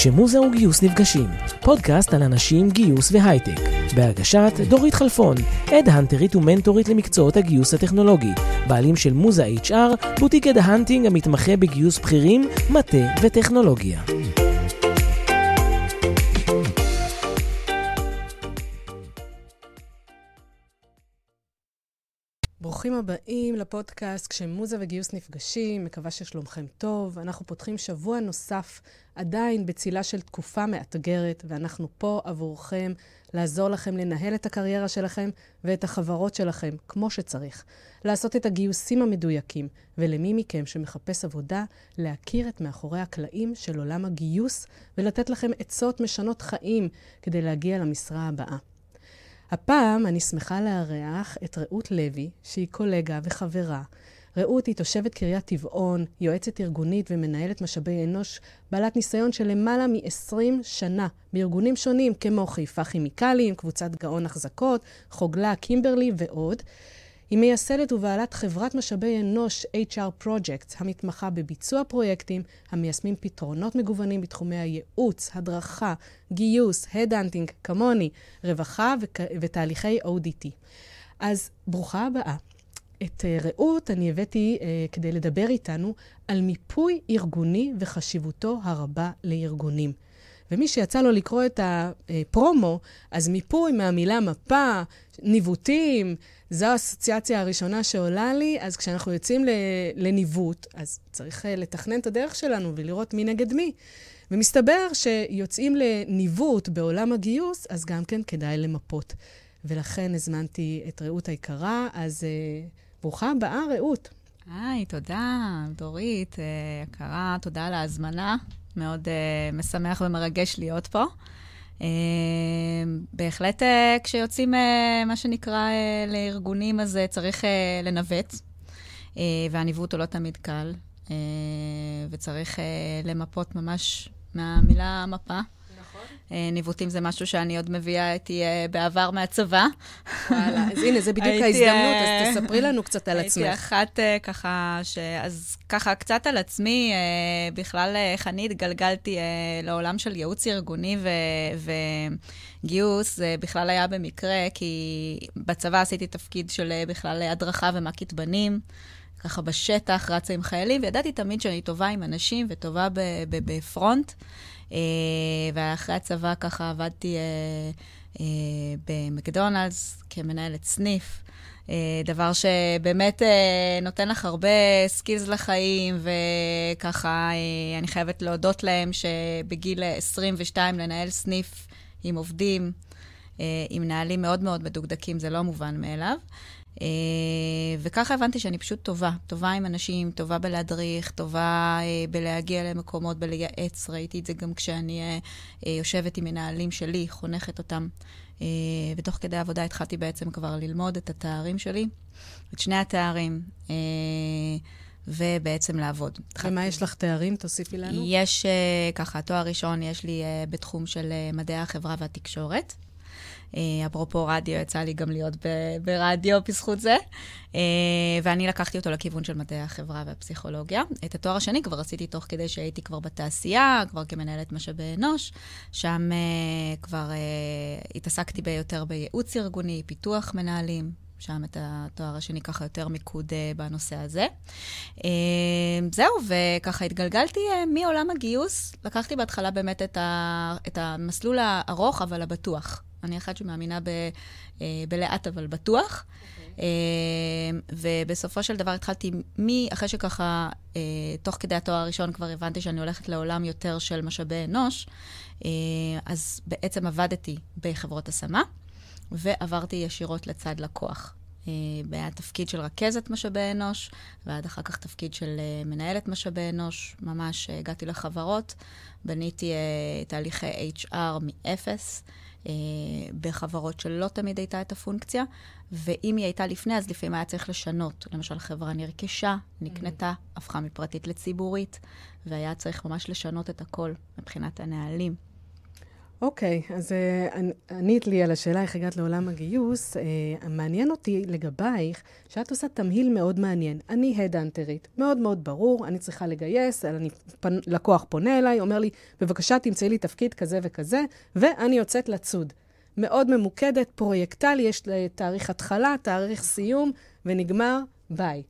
כשמוזה 0.00 0.40
וגיוס 0.40 0.82
נפגשים, 0.82 1.26
פודקאסט 1.60 2.14
על 2.14 2.22
אנשים, 2.22 2.70
גיוס 2.70 3.12
והייטק, 3.12 3.60
בהגשת 3.96 4.52
דורית 4.68 4.94
חלפון, 4.94 5.36
headhunter 5.72 6.25
ית 6.25 6.36
ומנטורית 6.36 6.88
למקצועות 6.88 7.36
הגיוס 7.36 7.74
הטכנולוגי, 7.74 8.32
בעלים 8.68 8.96
של 8.96 9.12
מוזה 9.12 9.46
HR, 9.64 10.18
בוטיק 10.20 10.46
headhunting 10.46 11.06
המתמחה 11.06 11.56
בגיוס 11.56 11.98
בכירים, 11.98 12.48
מטה 12.70 13.06
וטכנולוגיה. 13.22 14.00
ברוכים 22.70 22.94
הבאים 22.94 23.56
לפודקאסט 23.56 24.26
כשמוזה 24.26 24.76
וגיוס 24.80 25.12
נפגשים, 25.12 25.84
מקווה 25.84 26.10
ששלומכם 26.10 26.66
טוב. 26.78 27.18
אנחנו 27.18 27.46
פותחים 27.46 27.78
שבוע 27.78 28.20
נוסף, 28.20 28.80
עדיין 29.14 29.66
בצילה 29.66 30.02
של 30.02 30.20
תקופה 30.20 30.66
מאתגרת, 30.66 31.44
ואנחנו 31.48 31.88
פה 31.98 32.20
עבורכם 32.24 32.92
לעזור 33.34 33.68
לכם 33.68 33.96
לנהל 33.96 34.34
את 34.34 34.46
הקריירה 34.46 34.88
שלכם 34.88 35.30
ואת 35.64 35.84
החברות 35.84 36.34
שלכם 36.34 36.76
כמו 36.88 37.10
שצריך. 37.10 37.64
לעשות 38.04 38.36
את 38.36 38.46
הגיוסים 38.46 39.02
המדויקים, 39.02 39.68
ולמי 39.98 40.32
מכם 40.32 40.66
שמחפש 40.66 41.24
עבודה, 41.24 41.64
להכיר 41.98 42.48
את 42.48 42.60
מאחורי 42.60 43.00
הקלעים 43.00 43.54
של 43.54 43.78
עולם 43.78 44.04
הגיוס, 44.04 44.66
ולתת 44.98 45.30
לכם 45.30 45.50
עצות 45.58 46.00
משנות 46.00 46.42
חיים 46.42 46.88
כדי 47.22 47.42
להגיע 47.42 47.78
למשרה 47.78 48.28
הבאה. 48.28 48.69
הפעם 49.50 50.06
אני 50.06 50.20
שמחה 50.20 50.60
לארח 50.60 51.36
את 51.44 51.58
רעות 51.58 51.90
לוי, 51.90 52.30
שהיא 52.42 52.66
קולגה 52.70 53.20
וחברה. 53.22 53.82
רעות 54.36 54.66
היא 54.66 54.74
תושבת 54.74 55.14
קריית 55.14 55.44
טבעון, 55.44 56.04
יועצת 56.20 56.60
ארגונית 56.60 57.10
ומנהלת 57.10 57.60
משאבי 57.60 58.04
אנוש, 58.04 58.40
בעלת 58.72 58.96
ניסיון 58.96 59.32
של 59.32 59.48
למעלה 59.48 59.86
מ-20 59.86 60.34
שנה 60.62 61.08
בארגונים 61.32 61.76
שונים 61.76 62.14
כמו 62.14 62.46
חיפה 62.46 62.84
כימיקלים, 62.84 63.54
קבוצת 63.54 63.90
גאון 64.02 64.26
החזקות, 64.26 64.84
חוגלה, 65.10 65.54
קימברלי 65.56 66.12
ועוד. 66.16 66.62
היא 67.30 67.38
מייסדת 67.38 67.92
ובעלת 67.92 68.34
חברת 68.34 68.74
משאבי 68.74 69.20
אנוש 69.20 69.66
HR 69.76 70.24
Projects, 70.24 70.74
המתמחה 70.78 71.30
בביצוע 71.30 71.84
פרויקטים, 71.84 72.42
המיישמים 72.70 73.14
פתרונות 73.20 73.74
מגוונים 73.74 74.20
בתחומי 74.20 74.56
הייעוץ, 74.56 75.30
הדרכה, 75.34 75.94
גיוס, 76.32 76.86
הדאנטינג, 76.94 77.50
כמוני, 77.64 78.10
רווחה 78.44 78.94
וק- 79.00 79.20
ותהליכי 79.40 79.98
ODT. 80.00 80.48
אז 81.20 81.50
ברוכה 81.66 82.06
הבאה. 82.06 82.36
את 83.02 83.24
uh, 83.24 83.46
רעות 83.46 83.90
אני 83.90 84.10
הבאתי 84.10 84.58
uh, 84.60 84.64
כדי 84.92 85.12
לדבר 85.12 85.46
איתנו 85.48 85.94
על 86.28 86.40
מיפוי 86.40 87.00
ארגוני 87.10 87.72
וחשיבותו 87.78 88.60
הרבה 88.62 89.10
לארגונים. 89.24 89.92
ומי 90.50 90.68
שיצא 90.68 91.02
לו 91.02 91.10
לקרוא 91.10 91.44
את 91.46 91.60
הפרומו, 91.62 92.80
אז 93.10 93.28
מיפוי 93.28 93.72
מהמילה 93.72 94.20
מפה, 94.20 94.82
ניווטים, 95.22 96.16
זו 96.50 96.66
האסוציאציה 96.66 97.40
הראשונה 97.40 97.82
שעולה 97.82 98.34
לי, 98.34 98.58
אז 98.60 98.76
כשאנחנו 98.76 99.12
יוצאים 99.12 99.46
לניווט, 99.96 100.66
אז 100.74 100.98
צריך 101.12 101.44
לתכנן 101.48 102.00
את 102.00 102.06
הדרך 102.06 102.34
שלנו 102.34 102.72
ולראות 102.76 103.14
מי 103.14 103.24
נגד 103.24 103.52
מי. 103.52 103.72
ומסתבר 104.30 104.88
שיוצאים 104.92 105.76
לניווט 105.76 106.68
בעולם 106.68 107.12
הגיוס, 107.12 107.66
אז 107.70 107.84
גם 107.84 108.04
כן 108.04 108.22
כדאי 108.22 108.58
למפות. 108.58 109.14
ולכן 109.64 110.14
הזמנתי 110.14 110.84
את 110.88 111.02
רעות 111.02 111.28
היקרה, 111.28 111.88
אז 111.92 112.22
uh, 112.22 112.70
ברוכה 113.02 113.30
הבאה, 113.30 113.62
רעות. 113.76 114.08
היי, 114.54 114.84
תודה, 114.84 115.64
דורית, 115.76 116.34
uh, 116.34 116.88
יקרה, 116.88 117.36
תודה 117.42 117.66
על 117.66 117.74
ההזמנה. 117.74 118.36
מאוד 118.76 119.08
uh, 119.08 119.56
משמח 119.56 120.02
ומרגש 120.06 120.58
להיות 120.58 120.86
פה. 120.86 121.04
Uh, 121.80 121.82
בהחלט, 123.12 123.62
uh, 123.62 123.66
כשיוצאים, 124.04 124.54
uh, 124.54 124.56
מה 125.06 125.16
שנקרא, 125.16 125.68
uh, 125.68 126.12
לארגונים, 126.12 126.80
אז 126.80 126.98
צריך 127.10 127.44
לנווט, 127.82 128.34
והניווט 129.50 129.92
הוא 129.92 129.98
לא 129.98 130.06
תמיד 130.06 130.36
קל, 130.36 130.74
וצריך 132.10 132.58
למפות 133.04 133.54
ממש 133.54 134.08
מהמילה 134.34 135.06
מפה. 135.08 135.40
ניווטים 136.30 136.90
זה 136.90 137.00
משהו 137.00 137.26
שאני 137.26 137.56
עוד 137.56 137.70
מביאה 137.70 138.12
איתי 138.12 138.42
בעבר 138.70 139.10
מהצבא. 139.10 139.66
וואלה, 140.30 140.64
אז 140.72 140.78
הנה, 140.78 141.00
זה 141.00 141.12
בדיוק 141.12 141.42
ההזדמנות, 141.42 141.96
אז 142.02 142.36
תספרי 142.36 142.60
לנו 142.60 142.82
קצת 142.82 143.08
על 143.08 143.18
עצמך. 143.18 143.44
הייתי 143.44 143.54
אחת 143.54 143.98
ככה, 144.22 144.80
ש... 144.82 144.98
אז 144.98 145.56
ככה 145.68 145.94
קצת 145.94 146.26
על 146.26 146.36
עצמי, 146.36 146.92
בכלל 147.54 147.96
איך 148.12 148.28
אני 148.28 148.44
התגלגלתי 148.44 149.16
לעולם 149.62 149.98
של 149.98 150.16
ייעוץ 150.16 150.46
ארגוני 150.46 150.96
ו... 151.00 151.08
וגיוס, 152.64 153.16
זה 153.16 153.34
בכלל 153.40 153.70
היה 153.70 153.86
במקרה, 153.86 154.46
כי 154.54 155.18
בצבא 155.36 155.80
עשיתי 155.80 156.06
תפקיד 156.06 156.50
של 156.50 156.72
בכלל 156.88 157.22
הדרכה 157.22 157.70
ומ"כית 157.74 158.12
בנים. 158.12 158.60
ככה 159.24 159.42
בשטח, 159.42 160.10
רצה 160.10 160.34
עם 160.34 160.42
חיילים, 160.42 160.82
וידעתי 160.82 161.12
תמיד 161.12 161.40
שאני 161.40 161.60
טובה 161.60 161.86
עם 161.86 162.02
אנשים 162.02 162.46
וטובה 162.50 162.88
ב 163.28 163.40
front. 163.40 164.10
Uh, 164.10 164.14
ואחרי 165.54 165.94
הצבא 165.94 166.34
ככה 166.40 166.70
עבדתי 166.70 167.16
uh, 167.16 168.18
uh, 168.18 168.20
במקדונלדס 168.86 170.02
כמנהלת 170.10 170.64
סניף. 170.64 171.22
דבר 172.04 172.32
שבאמת 172.32 173.22
נותן 173.82 174.08
לך 174.08 174.24
הרבה 174.24 174.48
skills 174.86 175.28
לחיים, 175.28 175.98
וככה 176.02 177.30
אני 177.78 177.86
חייבת 177.86 178.22
להודות 178.22 178.62
להם 178.62 178.90
שבגיל 178.92 179.82
22 179.82 180.78
לנהל 180.78 181.10
סניף 181.10 181.66
עם 182.02 182.16
עובדים, 182.16 182.72
עם 183.70 183.82
מנהלים 183.82 184.22
מאוד 184.22 184.42
מאוד 184.42 184.62
מדוקדקים, 184.62 185.18
זה 185.18 185.30
לא 185.30 185.42
מובן 185.42 185.80
מאליו. 185.80 186.16
Uh, 186.78 186.82
וככה 187.78 188.14
הבנתי 188.14 188.38
שאני 188.38 188.58
פשוט 188.58 188.82
טובה, 188.82 189.10
טובה 189.26 189.50
עם 189.50 189.66
אנשים, 189.66 190.10
טובה 190.10 190.38
בלהדריך, 190.38 191.10
טובה 191.10 191.80
uh, 191.80 192.10
בלהגיע 192.10 192.64
למקומות, 192.64 193.18
בלייעץ. 193.18 193.90
ראיתי 193.90 194.18
את 194.18 194.26
זה 194.26 194.32
גם 194.32 194.54
כשאני 194.54 195.20
uh, 195.20 195.68
יושבת 195.68 196.16
עם 196.16 196.24
מנהלים 196.24 196.70
שלי, 196.70 197.06
חונכת 197.08 197.58
אותם. 197.58 197.88
ותוך 198.96 199.18
כדי 199.20 199.36
עבודה 199.36 199.64
התחלתי 199.64 199.96
בעצם 199.96 200.30
כבר 200.30 200.56
ללמוד 200.56 200.96
את 200.96 201.10
התארים 201.10 201.58
שלי, 201.58 201.88
את 202.54 202.58
שני 202.58 202.76
התארים. 202.76 203.42
ובעצם 205.08 205.78
לעבוד. 205.78 206.18
ומה 206.44 206.66
יש 206.66 206.82
לך 206.82 206.94
תארים? 206.94 207.36
תוסיפי 207.36 207.78
לנו. 207.78 208.02
יש, 208.06 208.46
ככה, 208.94 209.22
תואר 209.22 209.46
ראשון 209.46 209.82
יש 209.82 210.04
לי 210.04 210.22
בתחום 210.50 210.86
של 210.86 211.12
מדעי 211.32 211.56
החברה 211.56 211.94
והתקשורת. 211.98 212.74
Uh, 213.54 213.56
אפרופו 213.86 214.26
רדיו, 214.26 214.54
יצא 214.54 214.78
לי 214.78 214.92
גם 214.92 215.10
להיות 215.10 215.34
ברדיו 215.82 216.38
בזכות 216.48 216.80
זה. 216.80 216.96
Uh, 217.52 217.56
ואני 218.22 218.46
לקחתי 218.46 218.78
אותו 218.78 218.90
לכיוון 218.90 219.24
של 219.24 219.34
מדעי 219.34 219.60
החברה 219.60 220.02
והפסיכולוגיה. 220.06 220.82
את 221.04 221.14
התואר 221.14 221.36
השני 221.36 221.62
כבר 221.62 221.80
עשיתי 221.80 222.06
תוך 222.06 222.26
כדי 222.28 222.48
שהייתי 222.48 222.82
כבר 222.82 223.00
בתעשייה, 223.00 223.82
כבר 223.90 224.04
כמנהלת 224.04 224.52
משאבי 224.52 224.94
אנוש. 224.96 225.32
שם 225.72 226.10
uh, 226.10 226.80
כבר 226.82 227.10
התעסקתי 227.94 228.42
ביותר 228.42 228.84
בייעוץ 228.84 229.36
ארגוני, 229.36 229.82
פיתוח 229.86 230.34
מנהלים, 230.34 230.92
שם 231.18 231.44
את 231.44 231.56
התואר 231.60 232.16
השני 232.16 232.40
ככה 232.40 232.64
יותר 232.64 232.88
מיקוד 232.88 233.32
בנושא 233.56 233.96
הזה. 233.96 234.26
זהו, 235.92 236.14
וככה 236.28 236.84
התגלגלתי 236.84 237.40
מעולם 237.74 238.10
הגיוס. 238.10 238.72
לקחתי 238.84 239.16
בהתחלה 239.16 239.50
באמת 239.50 239.82
את, 239.82 239.96
ה, 239.96 240.56
את 240.66 240.78
המסלול 240.78 241.38
הארוך, 241.38 242.02
אבל 242.02 242.22
הבטוח. 242.22 242.82
אני 243.04 243.18
אחת 243.18 243.36
שמאמינה 243.36 243.80
ב, 243.80 243.88
uh, 244.58 244.62
בלאט 244.88 245.26
אבל 245.26 245.46
בטוח. 245.46 246.04
Okay. 246.04 246.60
Uh, 246.60 246.60
ובסופו 247.72 248.42
של 248.42 248.56
דבר 248.56 248.70
התחלתי, 248.70 249.10
מי, 249.38 249.68
אחרי 249.72 249.88
שככה, 249.88 250.50
uh, 250.72 250.76
תוך 251.22 251.36
כדי 251.40 251.54
התואר 251.54 251.76
הראשון 251.76 252.12
כבר 252.12 252.26
הבנתי 252.26 252.60
שאני 252.60 252.80
הולכת 252.80 253.08
לעולם 253.08 253.44
יותר 253.44 253.78
של 253.78 254.00
משאבי 254.00 254.44
אנוש, 254.44 254.86
uh, 255.38 255.44
אז 256.06 256.40
בעצם 256.46 256.86
עבדתי 256.86 257.36
בחברות 257.62 258.08
השמה. 258.08 258.42
ועברתי 259.12 259.76
ישירות 259.76 260.26
לצד 260.26 260.60
לקוח. 260.60 261.14
היה 261.92 262.10
תפקיד 262.10 262.48
של 262.48 262.60
רכזת 262.60 263.10
משאבי 263.10 263.50
אנוש, 263.50 263.90
ועד 264.26 264.46
אחר 264.46 264.62
כך 264.62 264.76
תפקיד 264.76 265.14
של 265.14 265.40
מנהלת 265.66 266.08
משאבי 266.08 266.48
אנוש. 266.48 266.96
ממש 267.02 267.50
הגעתי 267.50 267.86
לחברות, 267.86 268.54
בניתי 269.04 269.52
תהליכי 270.08 270.70
HR 270.78 271.20
מאפס, 271.22 272.02
בחברות 273.20 273.80
שלא 273.80 274.08
תמיד 274.08 274.38
הייתה 274.38 274.60
את 274.60 274.72
הפונקציה, 274.72 275.24
ואם 275.72 276.16
היא 276.16 276.24
הייתה 276.24 276.46
לפני, 276.46 276.76
אז 276.76 276.90
לפעמים 276.90 277.14
היה 277.14 277.24
צריך 277.24 277.48
לשנות. 277.48 278.06
למשל, 278.12 278.38
חברה 278.38 278.72
נרכשה, 278.72 279.36
נקנתה, 279.60 280.12
הפכה 280.36 280.60
מפרטית 280.60 281.06
לציבורית, 281.06 281.80
והיה 282.26 282.54
צריך 282.54 282.84
ממש 282.84 283.10
לשנות 283.10 283.50
את 283.50 283.60
הכל 283.60 283.92
מבחינת 284.18 284.60
הנהלים. 284.60 285.29
אוקיי, 286.22 286.62
okay, 286.68 286.72
אז 286.74 286.92
uh, 286.92 287.74
ענית 287.74 288.06
לי 288.06 288.22
על 288.22 288.30
השאלה 288.30 288.62
איך 288.62 288.76
הגעת 288.76 288.96
לעולם 288.96 289.28
הגיוס. 289.28 289.96
Uh, 289.96 290.48
מעניין 290.48 290.90
אותי 290.90 291.24
לגבייך, 291.26 292.02
שאת 292.28 292.50
עושה 292.50 292.68
תמהיל 292.68 293.14
מאוד 293.14 293.40
מעניין. 293.40 293.80
אני 293.90 294.24
הדאנטרית, 294.24 294.88
מאוד 294.98 295.18
מאוד 295.18 295.44
ברור, 295.44 295.86
אני 295.86 295.98
צריכה 295.98 296.26
לגייס, 296.26 296.84
אני, 296.84 297.10
פנ, 297.40 297.58
לקוח 297.66 298.06
פונה 298.08 298.38
אליי, 298.38 298.60
אומר 298.60 298.78
לי, 298.78 298.90
בבקשה 299.20 299.58
תמצאי 299.58 299.88
לי 299.88 299.98
תפקיד 299.98 300.34
כזה 300.34 300.58
וכזה, 300.62 301.04
ואני 301.36 301.76
יוצאת 301.76 302.08
לצוד. 302.08 302.52
מאוד 302.96 303.36
ממוקדת, 303.36 303.90
פרויקטלי, 303.94 304.62
יש 304.62 304.82
תאריך 305.14 305.50
התחלה, 305.50 305.94
תאריך 306.02 306.42
סיום, 306.42 306.92
ונגמר, 307.26 307.80
ביי. 308.10 308.42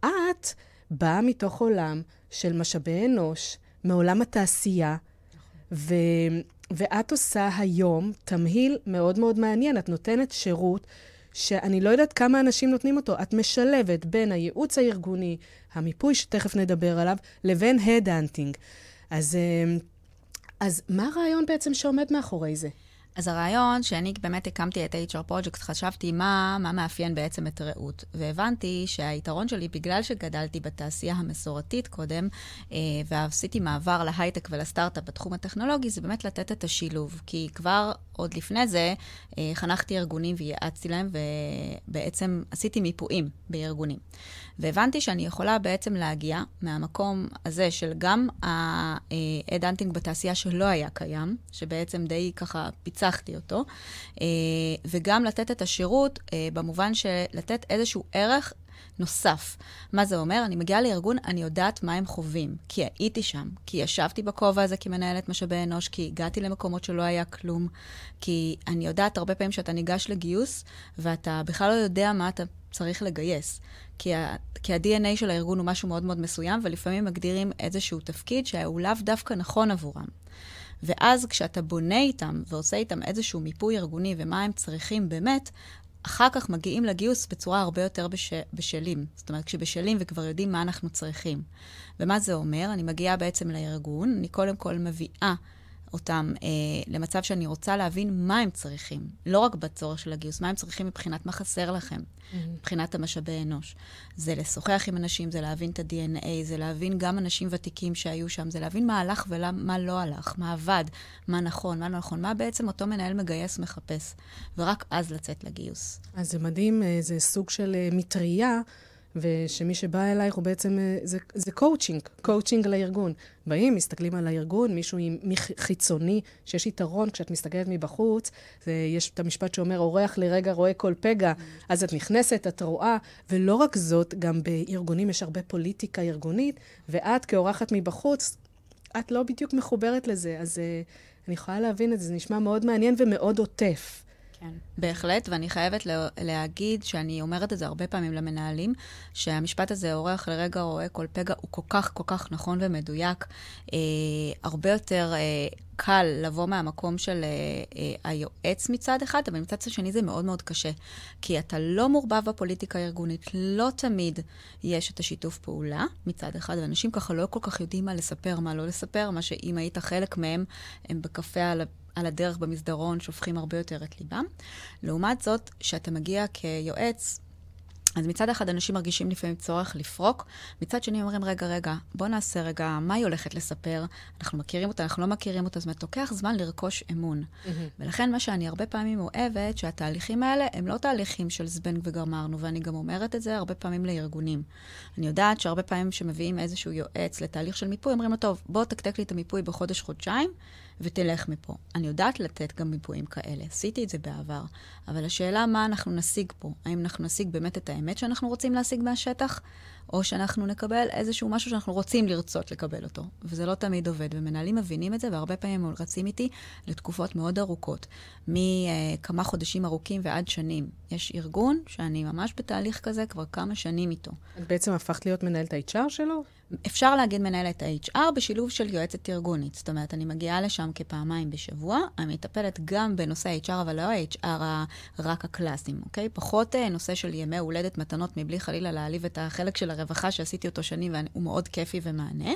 את 0.00 0.46
באה 0.90 1.20
מתוך 1.20 1.60
עולם 1.60 2.02
של 2.30 2.52
משאבי 2.52 3.06
אנוש, 3.06 3.58
מעולם 3.84 4.22
התעשייה, 4.22 4.96
ו... 5.72 5.94
ואת 6.76 7.10
עושה 7.10 7.48
היום 7.58 8.12
תמהיל 8.24 8.78
מאוד 8.86 9.18
מאוד 9.18 9.38
מעניין. 9.38 9.78
את 9.78 9.88
נותנת 9.88 10.32
שירות 10.32 10.86
שאני 11.34 11.80
לא 11.80 11.90
יודעת 11.90 12.12
כמה 12.12 12.40
אנשים 12.40 12.70
נותנים 12.70 12.96
אותו. 12.96 13.22
את 13.22 13.34
משלבת 13.34 14.04
בין 14.04 14.32
הייעוץ 14.32 14.78
הארגוני, 14.78 15.36
המיפוי 15.74 16.14
שתכף 16.14 16.56
נדבר 16.56 16.98
עליו, 16.98 17.16
לבין 17.44 17.78
headhunting. 17.78 18.56
אז, 19.10 19.36
אה, 19.36 19.76
אז 20.60 20.82
מה 20.88 21.08
הרעיון 21.14 21.46
בעצם 21.46 21.74
שעומד 21.74 22.06
מאחורי 22.10 22.56
זה? 22.56 22.68
אז 23.16 23.28
הרעיון, 23.28 23.82
שאני 23.82 24.14
באמת 24.20 24.46
הקמתי 24.46 24.84
את 24.84 24.94
HR 24.94 25.30
Project, 25.30 25.58
חשבתי 25.60 26.12
מה, 26.12 26.56
מה 26.60 26.72
מאפיין 26.72 27.14
בעצם 27.14 27.46
את 27.46 27.60
רעות. 27.60 28.04
והבנתי 28.14 28.84
שהיתרון 28.86 29.48
שלי, 29.48 29.68
בגלל 29.68 30.02
שגדלתי 30.02 30.60
בתעשייה 30.60 31.14
המסורתית 31.14 31.88
קודם, 31.88 32.28
אה, 32.72 32.78
ועשיתי 33.08 33.60
מעבר 33.60 34.04
להייטק 34.04 34.48
ולסטארט-אפ 34.50 35.04
בתחום 35.04 35.32
הטכנולוגי, 35.32 35.90
זה 35.90 36.00
באמת 36.00 36.24
לתת 36.24 36.52
את 36.52 36.64
השילוב. 36.64 37.20
כי 37.26 37.48
כבר 37.54 37.92
עוד 38.12 38.34
לפני 38.34 38.66
זה, 38.66 38.94
אה, 39.38 39.50
חנכתי 39.54 39.98
ארגונים 39.98 40.36
וייעצתי 40.38 40.88
להם, 40.88 41.08
ובעצם 41.88 42.42
עשיתי 42.50 42.80
מיפויים 42.80 43.28
בארגונים. 43.50 43.98
והבנתי 44.58 45.00
שאני 45.00 45.26
יכולה 45.26 45.58
בעצם 45.58 45.94
להגיע 45.94 46.42
מהמקום 46.62 47.28
הזה 47.46 47.70
של 47.70 47.92
גם 47.98 48.28
ה 48.42 48.55
headhunting 48.55 49.92
בתעשייה 49.92 50.34
שלא 50.34 50.64
היה 50.64 50.88
קיים, 50.90 51.36
שבעצם 51.52 52.04
די 52.04 52.32
ככה 52.36 52.68
פיצחתי 52.82 53.36
אותו, 53.36 53.64
אה, 54.20 54.26
וגם 54.84 55.24
לתת 55.24 55.50
את 55.50 55.62
השירות 55.62 56.18
אה, 56.32 56.48
במובן 56.52 56.94
של 56.94 57.24
לתת 57.32 57.66
איזשהו 57.70 58.04
ערך 58.12 58.52
נוסף. 58.98 59.56
מה 59.92 60.04
זה 60.04 60.18
אומר? 60.18 60.42
אני 60.46 60.56
מגיעה 60.56 60.82
לארגון, 60.82 61.16
אני 61.24 61.42
יודעת 61.42 61.82
מה 61.82 61.94
הם 61.94 62.06
חווים, 62.06 62.56
כי 62.68 62.84
הייתי 62.98 63.22
שם, 63.22 63.48
כי 63.66 63.76
ישבתי 63.76 64.22
בכובע 64.22 64.62
הזה 64.62 64.76
כמנהלת 64.76 65.28
משאבי 65.28 65.62
אנוש, 65.62 65.88
כי 65.88 66.06
הגעתי 66.06 66.40
למקומות 66.40 66.84
שלא 66.84 67.02
היה 67.02 67.24
כלום, 67.24 67.68
כי 68.20 68.56
אני 68.68 68.86
יודעת 68.86 69.18
הרבה 69.18 69.34
פעמים 69.34 69.52
שאתה 69.52 69.72
ניגש 69.72 70.06
לגיוס, 70.10 70.64
ואתה 70.98 71.42
בכלל 71.46 71.70
לא 71.70 71.74
יודע 71.74 72.12
מה 72.12 72.28
אתה 72.28 72.42
צריך 72.70 73.02
לגייס. 73.02 73.60
כי, 73.98 74.14
ה-DNA 74.14 75.16
של 75.16 75.30
הארגון 75.30 75.58
הוא 75.58 75.66
משהו 75.66 75.88
מאוד 75.88 76.02
מאוד 76.02 76.20
מסוים, 76.20 76.60
ולפעמים 76.62 77.04
מגדירים 77.04 77.52
איזשהו 77.58 78.00
תפקיד 78.00 78.46
שהוא 78.46 78.80
לאו 78.80 78.92
דווקא 79.02 79.34
נכון 79.34 79.70
עבורם. 79.70 80.06
ואז 80.82 81.26
כשאתה 81.26 81.62
בונה 81.62 81.98
איתם 81.98 82.42
ועושה 82.46 82.76
איתם 82.76 83.02
איזשהו 83.02 83.40
מיפוי 83.40 83.78
ארגוני 83.78 84.14
ומה 84.18 84.42
הם 84.42 84.52
צריכים 84.52 85.08
באמת, 85.08 85.50
אחר 86.02 86.28
כך 86.32 86.48
מגיעים 86.48 86.84
לגיוס 86.84 87.26
בצורה 87.26 87.60
הרבה 87.60 87.82
יותר 87.82 88.08
בש... 88.08 88.32
בשלים. 88.54 89.06
זאת 89.14 89.28
אומרת, 89.28 89.44
כשבשלים 89.44 89.96
וכבר 90.00 90.24
יודעים 90.24 90.52
מה 90.52 90.62
אנחנו 90.62 90.90
צריכים. 90.90 91.42
ומה 92.00 92.18
זה 92.18 92.34
אומר? 92.34 92.70
אני 92.72 92.82
מגיעה 92.82 93.16
בעצם 93.16 93.50
לארגון, 93.50 94.14
אני 94.18 94.28
קודם 94.28 94.56
כל 94.56 94.78
מביאה 94.78 95.34
אותם 95.92 96.32
אה, 96.42 96.48
למצב 96.86 97.22
שאני 97.22 97.46
רוצה 97.46 97.76
להבין 97.76 98.26
מה 98.26 98.38
הם 98.38 98.50
צריכים. 98.50 99.06
לא 99.26 99.38
רק 99.38 99.54
בצורך 99.54 99.98
של 99.98 100.12
הגיוס, 100.12 100.40
מה 100.40 100.48
הם 100.48 100.54
צריכים 100.54 100.86
מבחינת 100.86 101.26
מה 101.26 101.32
חסר 101.32 101.72
לכם, 101.72 101.96
mm-hmm. 101.96 102.36
מבחינת 102.54 102.94
המשאבי 102.94 103.42
אנוש. 103.42 103.76
זה 104.16 104.34
לשוחח 104.34 104.84
עם 104.88 104.96
אנשים, 104.96 105.30
זה 105.30 105.40
להבין 105.40 105.70
את 105.70 105.78
ה-DNA, 105.78 106.26
זה 106.44 106.56
להבין 106.56 106.98
גם 106.98 107.18
אנשים 107.18 107.48
ותיקים 107.50 107.94
שהיו 107.94 108.28
שם, 108.28 108.50
זה 108.50 108.60
להבין 108.60 108.86
מה 108.86 109.00
הלך 109.00 109.26
ומה 109.28 109.78
לא 109.78 109.98
הלך, 109.98 110.34
מה 110.38 110.52
עבד, 110.52 110.84
מה 111.28 111.40
נכון, 111.40 111.78
מה 111.78 111.88
לא 111.88 111.98
נכון, 111.98 112.20
מה 112.20 112.34
בעצם 112.34 112.66
אותו 112.66 112.86
מנהל 112.86 113.14
מגייס 113.14 113.58
מחפש, 113.58 114.14
ורק 114.58 114.84
אז 114.90 115.12
לצאת 115.12 115.44
לגיוס. 115.44 116.00
אז 116.14 116.30
זה 116.30 116.38
מדהים, 116.38 116.82
אה, 116.82 116.98
זה 117.00 117.20
סוג 117.20 117.50
של 117.50 117.74
אה, 117.74 117.88
מטריה. 117.92 118.60
ושמי 119.16 119.74
שבא 119.74 120.12
אלייך 120.12 120.34
הוא 120.34 120.44
בעצם, 120.44 120.78
אה, 120.78 120.98
זה, 121.02 121.18
זה 121.34 121.52
coaching, 121.52 122.02
coaching 122.22 122.66
לארגון. 122.66 123.12
באים, 123.46 123.74
מסתכלים 123.74 124.14
על 124.14 124.26
הארגון, 124.26 124.74
מישהו 124.74 124.98
חיצוני, 125.56 126.20
שיש 126.44 126.66
יתרון 126.66 127.10
כשאת 127.10 127.30
מסתכלת 127.30 127.66
מבחוץ, 127.68 128.30
יש 128.66 129.10
את 129.14 129.20
המשפט 129.20 129.54
שאומר, 129.54 129.78
אורח 129.78 130.18
לרגע 130.18 130.52
רואה 130.52 130.74
כל 130.74 130.94
פגע, 131.00 131.32
אז 131.68 131.84
את 131.84 131.92
נכנסת, 131.92 132.46
את 132.46 132.62
רואה, 132.62 132.96
ולא 133.30 133.54
רק 133.54 133.76
זאת, 133.76 134.14
גם 134.18 134.42
בארגונים 134.42 135.10
יש 135.10 135.22
הרבה 135.22 135.42
פוליטיקה 135.42 136.02
ארגונית, 136.02 136.60
ואת 136.88 137.24
כאורחת 137.24 137.72
מבחוץ, 137.72 138.36
את 138.98 139.12
לא 139.12 139.22
בדיוק 139.22 139.52
מחוברת 139.52 140.06
לזה, 140.06 140.38
אז 140.40 140.58
uh, 140.58 140.88
אני 141.28 141.34
יכולה 141.34 141.60
להבין 141.60 141.92
את 141.92 142.00
זה, 142.00 142.06
זה 142.06 142.14
נשמע 142.14 142.38
מאוד 142.38 142.66
מעניין 142.66 142.94
ומאוד 142.98 143.38
עוטף. 143.38 144.02
כן. 144.42 144.52
בהחלט, 144.78 145.28
ואני 145.28 145.50
חייבת 145.50 145.86
לה, 145.86 146.08
להגיד 146.20 146.82
שאני 146.82 147.22
אומרת 147.22 147.52
את 147.52 147.58
זה 147.58 147.66
הרבה 147.66 147.86
פעמים 147.86 148.12
למנהלים, 148.12 148.74
שהמשפט 149.14 149.70
הזה, 149.70 149.94
אורח 149.94 150.28
לרגע 150.28 150.60
רואה 150.60 150.88
כל 150.88 151.06
פגע, 151.12 151.34
הוא 151.40 151.48
כל 151.50 151.62
כך 151.68 151.90
כל 151.94 152.04
כך 152.06 152.32
נכון 152.32 152.58
ומדויק. 152.60 153.26
אה, 153.72 153.78
הרבה 154.42 154.70
יותר 154.70 155.12
אה, 155.14 155.48
קל 155.76 156.06
לבוא 156.22 156.46
מהמקום 156.46 156.98
של 156.98 157.24
אה, 157.24 157.28
אה, 157.76 158.10
היועץ 158.10 158.68
מצד 158.68 158.98
אחד, 159.02 159.22
אבל 159.28 159.40
מצד 159.40 159.60
שני 159.60 159.92
זה 159.92 160.02
מאוד 160.02 160.24
מאוד 160.24 160.42
קשה. 160.42 160.70
כי 161.20 161.38
אתה 161.38 161.58
לא 161.58 161.88
מעורבב 161.88 162.22
בפוליטיקה 162.24 162.78
הארגונית, 162.78 163.26
לא 163.34 163.68
תמיד 163.76 164.18
יש 164.62 164.90
את 164.90 165.00
השיתוף 165.00 165.38
פעולה 165.38 165.84
מצד 166.06 166.36
אחד, 166.36 166.56
ואנשים 166.60 166.90
ככה 166.90 167.14
לא 167.14 167.26
כל 167.30 167.40
כך 167.42 167.60
יודעים 167.60 167.84
מה 167.84 167.94
לספר, 167.94 168.40
מה 168.40 168.54
לא 168.54 168.66
לספר, 168.66 169.10
מה 169.10 169.22
שאם 169.22 169.58
היית 169.58 169.78
חלק 169.78 170.16
מהם, 170.16 170.44
הם 170.88 171.02
בקפה 171.02 171.40
על... 171.40 171.62
על 171.94 172.06
הדרך 172.06 172.38
במסדרון 172.38 173.00
שופכים 173.00 173.38
הרבה 173.38 173.58
יותר 173.58 173.84
את 173.84 174.00
ליבם. 174.00 174.24
לעומת 174.82 175.22
זאת, 175.22 175.50
כשאתה 175.60 175.90
מגיע 175.90 176.26
כיועץ, 176.26 177.20
אז 177.96 178.06
מצד 178.06 178.28
אחד 178.28 178.48
אנשים 178.48 178.74
מרגישים 178.74 179.10
לפעמים 179.10 179.36
צורך 179.36 179.76
לפרוק, 179.76 180.26
מצד 180.62 180.82
שני 180.82 181.02
אומרים, 181.02 181.24
רגע, 181.24 181.46
רגע, 181.46 181.74
בוא 181.94 182.08
נעשה 182.08 182.42
רגע, 182.42 182.78
מה 182.80 182.94
היא 182.94 183.04
הולכת 183.04 183.34
לספר? 183.34 183.84
אנחנו 184.20 184.38
מכירים 184.38 184.68
אותה, 184.68 184.82
אנחנו 184.82 185.02
לא 185.02 185.08
מכירים 185.08 185.44
אותה, 185.44 185.60
זאת 185.60 185.66
אומרת, 185.66 185.82
לוקח 185.82 186.10
זמן 186.12 186.36
לרכוש 186.36 186.84
אמון. 186.92 187.22
Mm-hmm. 187.22 187.48
ולכן 187.78 188.12
מה 188.12 188.20
שאני 188.20 188.48
הרבה 188.48 188.66
פעמים 188.66 189.00
אוהבת, 189.00 189.58
שהתהליכים 189.58 190.22
האלה 190.22 190.46
הם 190.52 190.66
לא 190.66 190.78
תהליכים 190.78 191.30
של 191.30 191.46
זבנג 191.46 191.80
וגמרנו, 191.84 192.38
ואני 192.38 192.60
גם 192.60 192.74
אומרת 192.74 193.14
את 193.14 193.22
זה 193.22 193.36
הרבה 193.36 193.54
פעמים 193.54 193.86
לארגונים. 193.86 194.42
אני 194.98 195.06
יודעת 195.06 195.40
שהרבה 195.40 195.62
פעמים 195.62 195.90
כשמביאים 195.90 196.38
איזשהו 196.38 196.72
יועץ 196.72 197.20
לתהליך 197.20 197.56
של 197.56 197.68
מיפוי, 197.68 197.92
אומרים 197.92 198.10
לו, 198.10 198.16
טוב, 198.16 198.42
בוא 198.48 198.64
תקתק 198.64 198.98
לי 198.98 199.04
את 199.04 199.12
המיפוי 199.12 199.42
בחודש-חודשיים, 199.42 200.30
ותלך 200.80 201.28
מפה. 201.28 201.54
אני 201.74 201.86
יודעת 201.86 202.20
לתת 202.20 202.52
גם 202.56 202.70
מיפויים 202.70 203.06
כאלה, 203.06 203.44
עשיתי 203.44 203.84
את 203.84 203.88
זה 203.88 203.98
בעבר, 203.98 204.42
אבל 204.88 205.04
השאלה 205.04 205.46
מה 205.46 205.64
אנחנו 205.64 205.92
נשיג 205.92 206.32
פה, 206.38 206.52
האם 206.64 206.80
אנחנו 206.80 207.04
נשיג 207.04 207.28
באמת 207.28 207.56
את 207.56 207.70
האמת 207.82 207.98
שאנחנו 207.98 208.28
רוצים 208.28 208.52
להשיג 208.52 208.82
מהשטח, 208.82 209.40
או 209.92 210.04
שאנחנו 210.04 210.46
נקבל 210.46 210.86
איזשהו 210.90 211.28
משהו 211.28 211.50
שאנחנו 211.50 211.72
רוצים 211.72 212.08
לרצות 212.08 212.52
לקבל 212.52 212.84
אותו. 212.84 213.04
וזה 213.22 213.46
לא 213.46 213.54
תמיד 213.54 213.88
עובד, 213.88 214.08
ומנהלים 214.14 214.54
מבינים 214.54 214.94
את 214.94 215.00
זה, 215.00 215.08
והרבה 215.12 215.36
פעמים 215.36 215.64
הם 215.64 215.74
רצים 215.80 216.06
איתי 216.06 216.28
לתקופות 216.66 217.16
מאוד 217.16 217.38
ארוכות, 217.38 217.86
מכמה 218.28 219.24
חודשים 219.24 219.64
ארוכים 219.64 220.00
ועד 220.04 220.28
שנים. 220.28 220.66
יש 220.90 221.12
ארגון 221.14 221.60
שאני 221.66 222.04
ממש 222.04 222.34
בתהליך 222.36 222.80
כזה 222.80 223.06
כבר 223.06 223.24
כמה 223.32 223.54
שנים 223.54 223.90
איתו. 223.90 224.10
את 224.38 224.48
בעצם 224.48 224.72
הפכת 224.72 225.06
להיות 225.06 225.22
מנהלת 225.22 225.52
ה-HR 225.52 225.88
שלו? 225.88 226.24
אפשר 226.66 226.96
להגיד 226.96 227.20
מנהלת 227.20 227.62
ה-HR 227.62 228.10
בשילוב 228.16 228.50
של 228.50 228.74
יועצת 228.74 229.10
ארגונית. 229.10 229.54
זאת 229.54 229.68
אומרת, 229.68 229.94
אני 229.94 230.04
מגיעה 230.04 230.40
לשם 230.40 230.70
כפעמיים 230.74 231.30
בשבוע, 231.30 231.78
אני 231.98 232.14
מטפלת 232.14 232.60
גם 232.64 232.96
בנושא 232.96 233.28
ה-HR, 233.28 233.62
אבל 233.62 233.76
לא 233.76 233.82
ה-HR 233.82 234.26
רק 234.98 235.24
הקלאסיים, 235.24 235.80
אוקיי? 235.84 236.08
פחות 236.08 236.54
אה, 236.54 236.68
נושא 236.68 236.94
של 236.94 237.14
ימי 237.14 237.38
הולדת 237.38 237.78
מתנות, 237.78 238.16
מבלי 238.16 238.40
חלילה 238.40 238.72
להעליב 238.72 239.04
את 239.04 239.18
החלק 239.18 239.56
של 239.56 239.70
הרווחה 239.70 240.10
שעשיתי 240.10 240.48
אותו 240.48 240.62
שנים, 240.62 240.94
והוא 240.94 241.22
מאוד 241.22 241.48
כיפי 241.48 241.80
ומענה, 241.82 242.32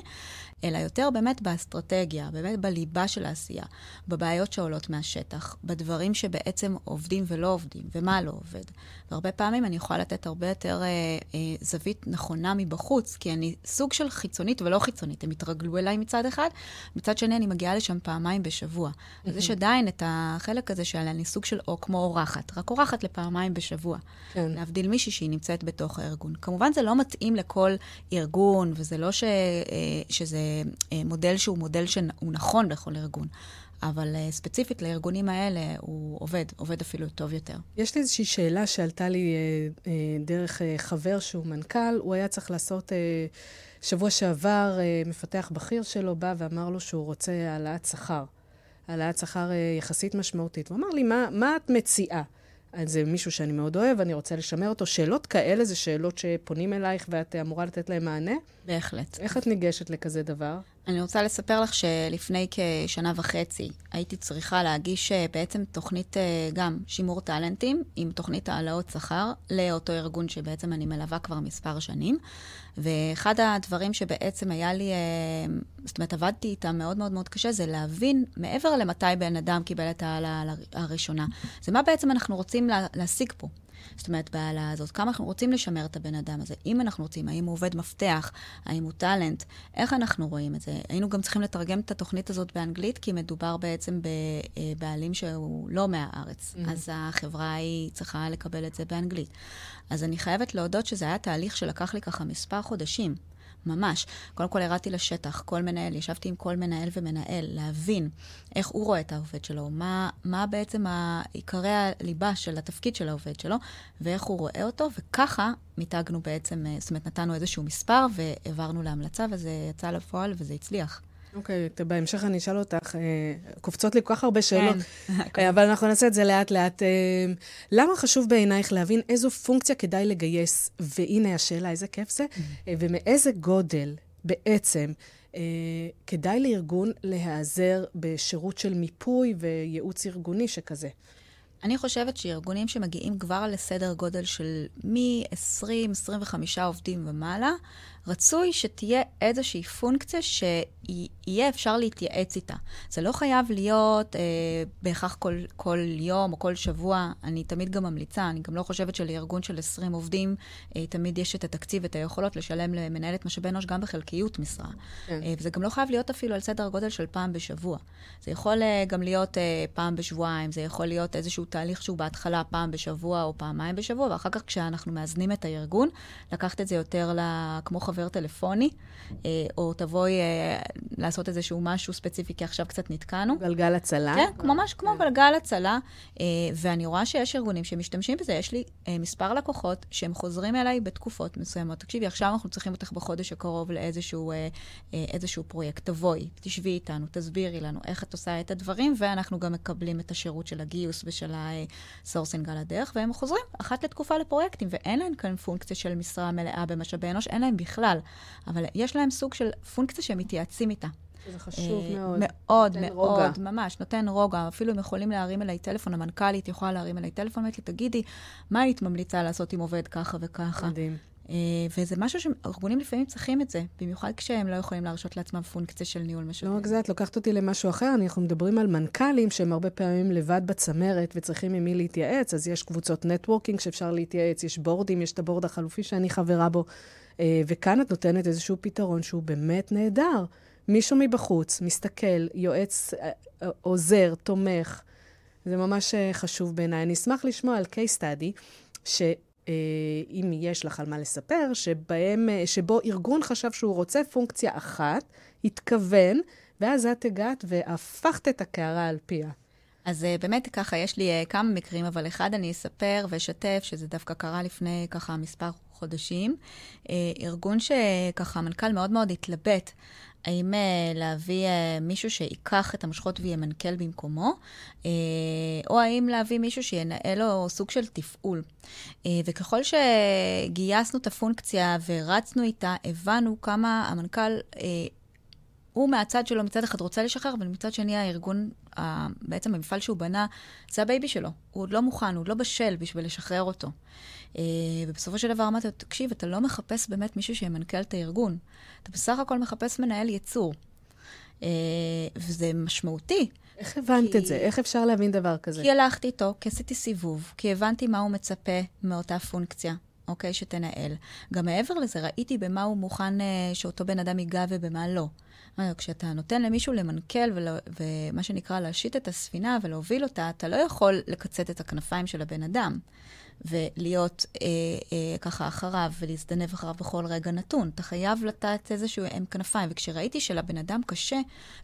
אלא 0.64 0.78
יותר 0.78 1.08
באמת 1.12 1.42
באסטרטגיה, 1.42 2.30
באמת 2.32 2.60
בליבה 2.60 3.08
של 3.08 3.26
העשייה, 3.26 3.64
בבעיות 4.08 4.52
שעולות 4.52 4.90
מהשטח, 4.90 5.56
בדברים 5.64 6.14
שבעצם 6.14 6.76
עובדים 6.84 7.24
ולא 7.26 7.52
עובדים, 7.52 7.82
ומה 7.94 8.22
לא 8.22 8.30
עובד. 8.30 8.64
והרבה 9.10 9.32
פעמים 9.32 9.64
אני 9.64 9.76
יכולה 9.76 9.98
לתת 9.98 10.26
הרבה 10.26 10.48
יותר 10.48 10.82
אה, 10.82 10.86
אה, 11.34 11.38
זווית 11.60 12.06
נכונה 12.06 12.54
מבחוץ, 12.54 13.16
כי 13.16 13.32
אני 13.32 13.54
סוג 13.64 13.92
של 13.92 14.10
חיצונית 14.10 14.62
ולא 14.62 14.78
חיצונית. 14.78 15.24
הם 15.24 15.30
התרגלו 15.30 15.78
אליי 15.78 15.96
מצד 15.96 16.26
אחד, 16.26 16.48
מצד 16.96 17.18
שני 17.18 17.36
אני 17.36 17.46
מגיעה 17.46 17.76
לשם 17.76 17.98
פעמיים 18.02 18.42
בשבוע. 18.42 18.90
Mm-hmm. 18.90 19.30
אז 19.30 19.36
יש 19.36 19.50
עדיין 19.50 19.88
את 19.88 20.02
החלק 20.06 20.70
הזה 20.70 20.84
של 20.84 20.98
אני 20.98 21.24
סוג 21.24 21.44
של 21.44 21.58
או 21.68 21.80
כמו 21.80 21.98
אורחת, 21.98 22.58
רק 22.58 22.70
אורחת 22.70 23.04
לפעמיים 23.04 23.54
בשבוע. 23.54 23.98
כן. 24.32 24.50
להבדיל 24.50 24.88
מישהי 24.88 25.12
שהיא 25.12 25.30
נמצאת 25.30 25.64
בתוך 25.64 25.98
הארגון. 25.98 26.34
כמובן 26.42 26.72
זה 26.72 26.82
לא 26.82 26.96
מתאים 26.96 27.36
לכל 27.36 27.74
ארגון, 28.12 28.72
וזה 28.76 28.98
לא 28.98 29.12
ש, 29.12 29.24
אה, 29.24 29.28
שזה 30.08 30.38
מודל 31.04 31.36
שהוא 31.36 31.58
מודל 31.58 31.86
שהוא 31.86 32.32
נכון 32.32 32.72
לכל 32.72 32.96
ארגון. 32.96 33.26
אבל 33.82 34.14
uh, 34.14 34.32
ספציפית 34.32 34.82
לארגונים 34.82 35.28
האלה 35.28 35.60
הוא 35.80 36.18
עובד, 36.20 36.44
עובד 36.56 36.80
אפילו 36.80 37.08
טוב 37.08 37.32
יותר. 37.32 37.56
יש 37.76 37.94
לי 37.94 38.00
איזושהי 38.00 38.24
שאלה 38.24 38.66
שעלתה 38.66 39.08
לי 39.08 39.34
uh, 39.84 39.88
דרך 40.24 40.62
חבר 40.76 41.18
שהוא 41.18 41.46
מנכ"ל, 41.46 41.98
הוא 41.98 42.14
היה 42.14 42.28
צריך 42.28 42.50
לעשות... 42.50 42.92
שבוע 43.82 44.10
שעבר 44.10 44.78
מפתח 45.06 45.50
בכיר 45.54 45.82
שלו 45.82 46.16
בא 46.16 46.34
ואמר 46.38 46.70
לו 46.70 46.80
שהוא 46.80 47.04
רוצה 47.04 47.32
העלאת 47.32 47.84
שכר. 47.84 48.24
העלאת 48.88 49.18
שכר 49.18 49.50
יחסית 49.78 50.14
משמעותית. 50.14 50.68
הוא 50.68 50.78
אמר 50.78 50.88
לי, 50.88 51.02
מה, 51.02 51.28
מה 51.30 51.56
את 51.56 51.70
מציעה? 51.70 52.22
זה 52.84 53.04
מישהו 53.04 53.32
שאני 53.32 53.52
מאוד 53.52 53.76
אוהב, 53.76 54.00
אני 54.00 54.14
רוצה 54.14 54.36
לשמר 54.36 54.68
אותו. 54.68 54.86
שאלות 54.86 55.26
כאלה 55.26 55.64
זה 55.64 55.76
שאלות 55.76 56.18
שפונים 56.18 56.72
אלייך 56.72 57.06
ואת 57.08 57.36
אמורה 57.40 57.64
לתת 57.64 57.88
להם 57.90 58.04
מענה? 58.04 58.34
בהחלט. 58.66 59.18
איך 59.18 59.36
את 59.36 59.46
ניגשת 59.46 59.90
לכזה 59.90 60.22
דבר? 60.22 60.58
אני 60.86 61.00
רוצה 61.00 61.22
לספר 61.22 61.60
לך 61.60 61.74
שלפני 61.74 62.46
כשנה 62.50 63.12
וחצי 63.16 63.68
הייתי 63.92 64.16
צריכה 64.16 64.62
להגיש 64.62 65.12
אה, 65.12 65.26
בעצם 65.32 65.64
תוכנית 65.72 66.16
אה, 66.16 66.50
גם 66.52 66.78
שימור 66.86 67.20
טאלנטים 67.20 67.82
עם 67.96 68.12
תוכנית 68.12 68.48
העלאות 68.48 68.90
שכר 68.90 69.32
לאותו 69.50 69.92
ארגון 69.92 70.28
שבעצם 70.28 70.72
אני 70.72 70.86
מלווה 70.86 71.18
כבר 71.18 71.40
מספר 71.40 71.78
שנים. 71.78 72.18
ואחד 72.78 73.34
הדברים 73.40 73.92
שבעצם 73.92 74.50
היה 74.50 74.74
לי, 74.74 74.92
אה, 74.92 75.54
זאת 75.84 75.98
אומרת, 75.98 76.12
עבדתי 76.12 76.48
איתם 76.48 76.78
מאוד 76.78 76.98
מאוד 76.98 77.12
מאוד 77.12 77.28
קשה, 77.28 77.52
זה 77.52 77.66
להבין 77.66 78.24
מעבר 78.36 78.76
למתי 78.76 79.06
בן 79.18 79.36
אדם 79.36 79.62
קיבל 79.62 79.90
את 79.90 80.02
העלה 80.02 80.54
הראשונה. 80.72 81.26
זה 81.62 81.72
מה 81.72 81.82
בעצם 81.82 82.10
אנחנו 82.10 82.36
רוצים 82.36 82.70
להשיג 82.94 83.32
פה. 83.36 83.48
זאת 83.96 84.08
אומרת, 84.08 84.30
בהעלאה 84.30 84.70
הזאת, 84.70 84.90
כמה 84.90 85.10
אנחנו 85.10 85.24
רוצים 85.24 85.52
לשמר 85.52 85.84
את 85.84 85.96
הבן 85.96 86.14
אדם 86.14 86.40
הזה, 86.40 86.54
אם 86.66 86.80
אנחנו 86.80 87.04
רוצים, 87.04 87.28
האם 87.28 87.44
הוא 87.44 87.52
עובד 87.52 87.76
מפתח, 87.76 88.32
האם 88.64 88.84
הוא 88.84 88.92
טאלנט, 88.92 89.44
איך 89.74 89.92
אנחנו 89.92 90.28
רואים 90.28 90.54
את 90.54 90.60
זה. 90.60 90.80
היינו 90.88 91.08
גם 91.08 91.22
צריכים 91.22 91.42
לתרגם 91.42 91.80
את 91.80 91.90
התוכנית 91.90 92.30
הזאת 92.30 92.52
באנגלית, 92.54 92.98
כי 92.98 93.12
מדובר 93.12 93.56
בעצם 93.56 94.00
בבעלים 94.56 95.14
שהוא 95.14 95.68
לא 95.70 95.88
מהארץ, 95.88 96.54
mm-hmm. 96.54 96.70
אז 96.70 96.88
החברה 96.92 97.54
היא 97.54 97.90
צריכה 97.90 98.30
לקבל 98.30 98.66
את 98.66 98.74
זה 98.74 98.84
באנגלית. 98.84 99.28
אז 99.90 100.04
אני 100.04 100.18
חייבת 100.18 100.54
להודות 100.54 100.86
שזה 100.86 101.04
היה 101.04 101.18
תהליך 101.18 101.56
שלקח 101.56 101.94
לי 101.94 102.00
ככה 102.00 102.24
מספר 102.24 102.62
חודשים. 102.62 103.14
ממש. 103.66 104.06
קודם 104.34 104.48
כל 104.48 104.60
ירדתי 104.60 104.90
לשטח, 104.90 105.42
כל 105.44 105.62
מנהל, 105.62 105.94
ישבתי 105.94 106.28
עם 106.28 106.36
כל 106.36 106.56
מנהל 106.56 106.88
ומנהל, 106.92 107.44
להבין 107.48 108.08
איך 108.54 108.68
הוא 108.68 108.86
רואה 108.86 109.00
את 109.00 109.12
העובד 109.12 109.44
שלו, 109.44 109.70
מה, 109.70 110.10
מה 110.24 110.46
בעצם 110.46 110.84
עיקרי 111.32 111.68
הליבה 111.70 112.34
של 112.34 112.58
התפקיד 112.58 112.96
של 112.96 113.08
העובד 113.08 113.40
שלו, 113.40 113.56
ואיך 114.00 114.22
הוא 114.22 114.38
רואה 114.38 114.62
אותו, 114.62 114.88
וככה 114.98 115.52
מיתגנו 115.78 116.20
בעצם, 116.20 116.66
אה, 116.66 116.76
זאת 116.80 116.90
אומרת, 116.90 117.06
נתנו 117.06 117.34
איזשהו 117.34 117.62
מספר 117.62 118.06
והעברנו 118.14 118.82
להמלצה, 118.82 119.26
וזה 119.30 119.50
יצא 119.70 119.90
לפועל 119.90 120.34
וזה 120.36 120.54
הצליח. 120.54 121.00
אוקיי, 121.36 121.68
okay, 121.80 121.84
בהמשך 121.84 122.24
אני 122.24 122.38
אשאל 122.38 122.58
אותך, 122.58 122.96
אה, 122.96 123.00
קופצות 123.60 123.94
לי 123.94 124.00
כל 124.04 124.14
כך 124.14 124.24
הרבה 124.24 124.42
שאלות, 124.42 124.76
כן. 125.34 125.48
אבל 125.48 125.62
אנחנו 125.68 125.86
נעשה 125.86 126.06
את 126.06 126.14
זה 126.14 126.24
לאט-לאט. 126.24 126.82
אה, 126.82 126.88
למה 127.72 127.96
חשוב 127.96 128.28
בעינייך 128.28 128.72
להבין 128.72 129.00
איזו 129.08 129.30
פונקציה 129.30 129.74
כדאי 129.74 130.06
לגייס? 130.06 130.70
והנה 130.80 131.34
השאלה, 131.34 131.70
איזה 131.70 131.86
כיף 131.86 132.10
זה, 132.10 132.24
mm-hmm. 132.24 132.70
ומאיזה 132.78 133.32
גודל 133.32 133.94
בעצם 134.24 134.92
כדאי 136.06 136.40
לארגון 136.40 136.92
להיעזר 137.02 137.84
בשירות 137.94 138.58
של 138.58 138.74
מיפוי 138.74 139.34
וייעוץ 139.38 140.06
ארגוני 140.06 140.48
שכזה? 140.48 140.88
אני 141.64 141.78
חושבת 141.78 142.16
שארגונים 142.16 142.68
שמגיעים 142.68 143.18
כבר 143.18 143.46
לסדר 143.46 143.92
גודל 143.92 144.24
של 144.24 144.66
מ-20-25 144.84 146.62
עובדים 146.62 147.08
ומעלה, 147.08 147.52
רצוי 148.06 148.52
שתהיה 148.52 149.02
איזושהי 149.20 149.62
פונקציה 149.62 150.22
שיהיה 150.22 151.48
אפשר 151.48 151.76
להתייעץ 151.76 152.36
איתה. 152.36 152.54
זה 152.90 153.02
לא 153.02 153.12
חייב 153.12 153.46
להיות 153.50 154.16
אה, 154.16 154.20
בהכרח 154.82 155.14
כל, 155.14 155.34
כל 155.56 155.78
יום 155.86 156.32
או 156.32 156.38
כל 156.38 156.54
שבוע. 156.54 157.12
אני 157.24 157.44
תמיד 157.44 157.70
גם 157.70 157.82
ממליצה, 157.82 158.30
אני 158.30 158.40
גם 158.40 158.54
לא 158.54 158.62
חושבת 158.62 158.94
שלארגון 158.94 159.42
של 159.42 159.58
20 159.58 159.92
עובדים 159.92 160.36
אה, 160.76 160.86
תמיד 160.86 161.18
יש 161.18 161.34
את 161.34 161.44
התקציב 161.44 161.82
ואת 161.82 161.96
היכולות 161.96 162.36
לשלם 162.36 162.74
למנהלת 162.74 163.24
משאבי 163.24 163.48
אנוש 163.48 163.66
גם 163.66 163.80
בחלקיות 163.80 164.38
משרה. 164.38 164.70
כן. 165.06 165.20
אה, 165.22 165.34
וזה 165.38 165.50
גם 165.50 165.62
לא 165.62 165.68
חייב 165.68 165.90
להיות 165.90 166.10
אפילו 166.10 166.34
על 166.34 166.40
סדר 166.40 166.68
גודל 166.68 166.88
של 166.88 167.06
פעם 167.06 167.32
בשבוע. 167.32 167.78
זה 168.24 168.30
יכול 168.30 168.62
אה, 168.62 168.84
גם 168.88 169.02
להיות 169.02 169.38
אה, 169.38 169.64
פעם 169.74 169.96
בשבועיים, 169.96 170.52
זה 170.52 170.60
יכול 170.60 170.86
להיות 170.86 171.16
איזשהו 171.16 171.44
תהליך 171.44 171.82
שהוא 171.82 171.98
בהתחלה 171.98 172.44
פעם 172.44 172.70
בשבוע 172.70 173.22
או 173.22 173.34
פעמיים 173.36 173.76
בשבוע, 173.76 174.06
ואחר 174.06 174.30
כך 174.30 174.42
כשאנחנו 174.46 174.92
מאזנים 174.92 175.32
את 175.32 175.44
הארגון, 175.44 175.88
לקחת 176.32 176.60
את 176.60 176.68
זה 176.68 176.74
יותר 176.74 177.12
ל... 177.16 177.20
כמו 177.64 177.80
חבר 177.96 178.08
טלפוני, 178.08 178.70
אה, 179.26 179.46
או 179.58 179.72
תבואי 179.72 180.12
אה, 180.20 180.58
לעשות 180.98 181.28
איזשהו 181.28 181.60
משהו 181.60 181.92
ספציפי, 181.92 182.34
כי 182.34 182.44
עכשיו 182.44 182.66
קצת 182.66 182.90
נתקענו. 182.90 183.38
גלגל 183.38 183.74
הצלה. 183.74 184.14
כן, 184.14 184.46
ממש 184.46 184.74
כמו 184.74 184.90
כן. 184.90 185.04
גלגל 185.04 185.32
הצלה. 185.36 185.78
אה, 186.20 186.26
ואני 186.54 186.86
רואה 186.86 187.06
שיש 187.06 187.36
ארגונים 187.36 187.64
שמשתמשים 187.64 188.18
בזה. 188.20 188.32
יש 188.32 188.52
לי 188.52 188.64
מספר 188.88 189.34
לקוחות 189.34 189.86
שהם 189.90 190.14
חוזרים 190.14 190.56
אליי 190.56 190.80
בתקופות 190.80 191.36
מסוימות. 191.36 191.78
תקשיבי, 191.78 192.06
עכשיו 192.06 192.32
אנחנו 192.32 192.50
צריכים 192.50 192.72
אותך 192.72 192.92
בחודש 192.92 193.32
הקרוב 193.32 193.72
לאיזשהו 193.72 194.32
איזשהו 194.92 195.44
פרויקט. 195.48 195.86
תבואי, 195.86 196.28
תשבי 196.40 196.70
איתנו, 196.70 197.06
תסבירי 197.10 197.60
לנו 197.60 197.80
איך 197.86 198.02
את 198.02 198.12
עושה 198.12 198.40
את 198.40 198.50
הדברים, 198.50 198.94
ואנחנו 198.98 199.38
גם 199.38 199.52
מקבלים 199.52 200.00
את 200.00 200.10
השירות 200.10 200.46
של 200.46 200.60
הגיוס 200.60 201.02
ושל 201.06 201.32
ה 201.34 201.47
sourcing 201.47 202.48
על 202.48 202.56
הדרך, 202.56 202.92
והם 202.94 203.12
חוזרים 203.12 203.42
אחת 203.60 203.84
לתקופה 203.84 204.18
לפרויקטים, 204.18 204.68
ואין 204.70 204.98
להם 204.98 205.14
כאן 205.14 205.36
פונקציה 205.36 205.76
של 205.76 205.94
משרה 205.94 206.32
מלאה 206.32 206.66
במשאבי 206.66 207.10
אנוש, 207.10 207.26
אין 207.26 207.40
להם 207.40 207.56
בכלל. 207.56 207.85
בכלל, 207.86 207.98
אבל 208.46 208.64
יש 208.74 208.96
להם 208.96 209.10
סוג 209.10 209.34
של 209.34 209.50
פונקציה 209.74 210.04
שהם 210.04 210.18
מתייעצים 210.18 210.70
איתה. 210.70 210.88
זה 211.32 211.38
חשוב 211.38 211.84
אה, 211.84 211.98
מאוד. 211.98 212.18
מאוד, 212.20 212.78
מאוד, 212.80 212.92
רוגע. 212.92 213.30
ממש, 213.38 213.80
נותן 213.80 214.08
רוגע. 214.08 214.48
אפילו 214.48 214.72
הם 214.72 214.78
יכולים 214.78 215.10
להרים 215.10 215.42
אליי 215.42 215.58
טלפון, 215.58 215.94
המנכ"לית 215.94 216.48
יכולה 216.48 216.72
להרים 216.72 216.98
אליי 216.98 217.10
טלפון, 217.10 217.42
אומרת 217.42 217.58
לי, 217.58 217.64
תגידי, 217.64 218.02
מה 218.50 218.60
היית 218.60 218.82
ממליצה 218.82 219.22
לעשות 219.22 219.52
עם 219.52 219.60
עובד 219.60 219.88
ככה 219.88 220.18
וככה? 220.20 220.66
מדהים. 220.66 220.96
Uh, 221.26 221.28
וזה 221.78 221.94
משהו 221.98 222.20
שארגונים 222.20 222.78
לפעמים 222.78 223.06
צריכים 223.06 223.40
את 223.40 223.50
זה, 223.50 223.62
במיוחד 223.80 224.12
כשהם 224.16 224.48
לא 224.48 224.56
יכולים 224.56 224.84
להרשות 224.84 225.16
לעצמם 225.16 225.42
פונקציה 225.42 225.86
של 225.86 226.00
ניהול 226.00 226.24
משאבים. 226.24 226.52
לא 226.54 226.58
רק 226.58 226.66
זה, 226.66 226.80
את 226.80 226.88
לוקחת 226.88 227.16
אותי 227.16 227.32
למשהו 227.32 227.70
אחר. 227.70 227.94
אנחנו 228.02 228.22
מדברים 228.22 228.58
על 228.58 228.66
מנכ"לים 228.66 229.30
שהם 229.30 229.52
הרבה 229.52 229.70
פעמים 229.70 230.12
לבד 230.12 230.40
בצמרת 230.44 231.12
וצריכים 231.16 231.54
עם 231.54 231.64
מי 231.64 231.74
להתייעץ, 231.74 232.34
אז 232.34 232.48
יש 232.48 232.62
קבוצות 232.62 233.04
נטוורקינג 233.04 233.60
שאפשר 233.60 233.90
להתייעץ, 233.90 234.44
יש 234.44 234.58
בורדים, 234.58 235.02
יש 235.02 235.12
את 235.12 235.18
הבורד 235.18 235.44
החלופי 235.44 235.82
שאני 235.82 236.10
חברה 236.10 236.48
בו. 236.48 236.64
אה, 237.20 237.42
וכאן 237.46 237.80
את 237.80 237.90
נותנת 237.90 238.26
איזשהו 238.26 238.56
פתרון 238.60 239.02
שהוא 239.02 239.22
באמת 239.22 239.72
נהדר. 239.72 240.24
מישהו 240.68 240.96
מבחוץ, 240.96 241.60
מסתכל, 241.60 242.26
יועץ, 242.34 242.94
אה, 242.94 243.10
אה, 243.42 243.48
עוזר, 243.60 244.14
תומך. 244.22 244.82
זה 245.44 245.56
ממש 245.56 245.94
חשוב 246.12 246.56
בעיניי. 246.56 246.82
אני 246.82 246.92
אשמח 246.92 247.24
לשמוע 247.24 247.56
על 247.56 247.64
case 247.64 247.98
study, 247.98 248.40
שאם 248.84 250.32
יש 250.32 250.64
לך 250.64 250.80
על 250.80 250.88
מה 250.88 250.98
לספר, 250.98 251.52
שבהם, 251.52 252.28
שבו 252.46 252.80
ארגון 252.84 253.22
חשב 253.22 253.52
שהוא 253.52 253.74
רוצה 253.74 254.00
פונקציה 254.10 254.56
אחת, 254.56 255.04
התכוון, 255.44 256.20
ואז 256.60 256.86
את 256.86 257.04
הגעת 257.04 257.44
והפכת 257.48 258.28
את 258.28 258.40
הקערה 258.40 258.88
על 258.88 258.98
פיה. 259.06 259.30
אז 259.84 260.06
באמת 260.20 260.48
ככה, 260.52 260.76
יש 260.76 260.96
לי 260.96 261.24
כמה 261.28 261.50
מקרים, 261.50 261.84
אבל 261.84 262.06
אחד 262.06 262.34
אני 262.34 262.50
אספר 262.50 263.06
ואשתף, 263.08 263.58
שזה 263.62 263.86
דווקא 263.86 264.14
קרה 264.14 264.42
לפני 264.42 264.86
ככה 264.90 265.16
מספר 265.16 265.50
חודשים. 265.78 266.36
אה, 266.90 266.94
ארגון 267.20 267.58
שככה, 267.60 268.40
המנכ"ל 268.40 268.72
מאוד 268.72 268.90
מאוד 268.90 269.10
התלבט. 269.10 269.70
האם 270.26 270.54
uh, 270.54 270.98
להביא 270.98 271.46
uh, 271.46 271.80
מישהו 271.80 272.24
ייקח 272.24 272.74
את 272.74 272.84
המושכות 272.84 273.20
וימנכ"ל 273.20 273.76
במקומו, 273.76 274.32
uh, 274.82 274.86
או 275.70 275.80
האם 275.80 276.08
להביא 276.08 276.38
מישהו 276.38 276.62
שינהל 276.62 277.18
לו 277.18 277.48
סוג 277.48 277.70
של 277.70 277.86
תפעול. 277.86 278.42
Uh, 279.04 279.06
וככל 279.24 279.60
שגייסנו 279.62 281.00
את 281.00 281.06
הפונקציה 281.06 281.76
ורצנו 281.86 282.42
איתה, 282.42 282.76
הבנו 282.84 283.40
כמה 283.40 283.88
המנכ"ל, 283.88 284.32
uh, 284.54 284.58
הוא 285.72 285.90
מהצד 285.90 286.26
שלו 286.26 286.44
מצד 286.44 286.64
אחד 286.64 286.80
רוצה 286.80 287.02
לשחרר, 287.02 287.34
אבל 287.38 287.46
מצד 287.46 287.72
שני 287.72 287.96
הארגון, 287.96 288.50
uh, 288.76 288.80
בעצם 289.22 289.54
המפעל 289.54 289.80
שהוא 289.80 289.96
בנה, 289.96 290.26
זה 290.70 290.82
ה 290.82 290.88
baby 290.88 291.08
שלו. 291.08 291.28
הוא 291.50 291.62
עוד 291.62 291.70
לא 291.70 291.82
מוכן, 291.82 292.14
הוא 292.14 292.20
עוד 292.20 292.28
לא 292.28 292.34
בשל 292.34 292.76
בשביל 292.76 293.04
לשחרר 293.04 293.42
אותו. 293.42 293.68
אה, 294.38 294.42
ובסופו 294.88 295.18
של 295.18 295.34
דבר 295.34 295.48
אמרתי 295.48 295.66
לו, 295.66 295.72
תקשיב, 295.76 296.10
אתה 296.10 296.26
לא 296.26 296.40
מחפש 296.40 296.88
באמת 296.88 297.16
מישהו 297.16 297.36
שימנכ"ל 297.36 297.80
את 297.80 297.94
הארגון. 297.94 298.38
אתה 298.82 298.90
בסך 298.92 299.18
הכל 299.18 299.38
מחפש 299.38 299.80
מנהל 299.80 300.08
ייצור. 300.08 300.54
אה, 301.42 301.48
וזה 302.16 302.52
משמעותי. 302.54 303.28
איך 303.58 303.78
הבנת 303.78 304.12
כי... 304.12 304.18
את 304.18 304.26
זה? 304.26 304.36
איך 304.36 304.58
אפשר 304.58 304.84
להבין 304.84 305.10
דבר 305.10 305.36
כזה? 305.36 305.62
כי 305.62 305.70
הלכתי 305.70 306.06
איתו, 306.06 306.34
כי 306.40 306.48
עשיתי 306.48 306.74
סיבוב, 306.74 307.32
כי 307.36 307.52
הבנתי 307.52 307.86
מה 307.86 307.98
הוא 307.98 308.10
מצפה 308.10 308.60
מאותה 308.82 309.18
פונקציה, 309.18 309.74
אוקיי? 310.08 310.34
שתנהל. 310.34 310.92
גם 311.32 311.44
מעבר 311.44 311.74
לזה, 311.74 312.00
ראיתי 312.00 312.38
במה 312.38 312.62
הוא 312.62 312.76
מוכן 312.76 313.20
אה, 313.20 313.26
שאותו 313.54 313.86
בן 313.86 313.98
אדם 313.98 314.18
ייגע 314.18 314.44
ובמה 314.48 314.88
לא. 314.88 315.08
כשאתה 315.78 316.12
נותן 316.12 316.42
למישהו 316.42 316.72
למנכ"ל 316.72 317.32
ומה 317.80 318.22
שנקרא 318.22 318.60
להשית 318.60 318.96
את 318.96 319.08
הספינה 319.08 319.58
ולהוביל 319.62 320.02
אותה, 320.02 320.30
אתה 320.30 320.48
לא 320.48 320.56
יכול 320.56 321.02
לקצת 321.06 321.50
את 321.50 321.60
הכנפיים 321.60 322.06
של 322.06 322.22
הבן 322.22 322.42
אדם. 322.42 322.78
ולהיות 323.44 324.26
אה, 324.42 324.46
אה, 324.92 325.18
ככה 325.20 325.48
אחריו 325.48 325.92
ולהזדנב 325.98 326.52
אחריו 326.54 326.74
בכל 326.74 327.06
רגע 327.06 327.30
נתון. 327.30 327.70
אתה 327.74 327.82
חייב 327.82 328.24
לתת 328.24 328.60
איזשהו 328.70 329.04
אם 329.16 329.24
כנפיים. 329.30 329.68
וכשראיתי 329.72 330.20
שלבן 330.20 330.58
אדם 330.58 330.80
קשה, 330.86 331.16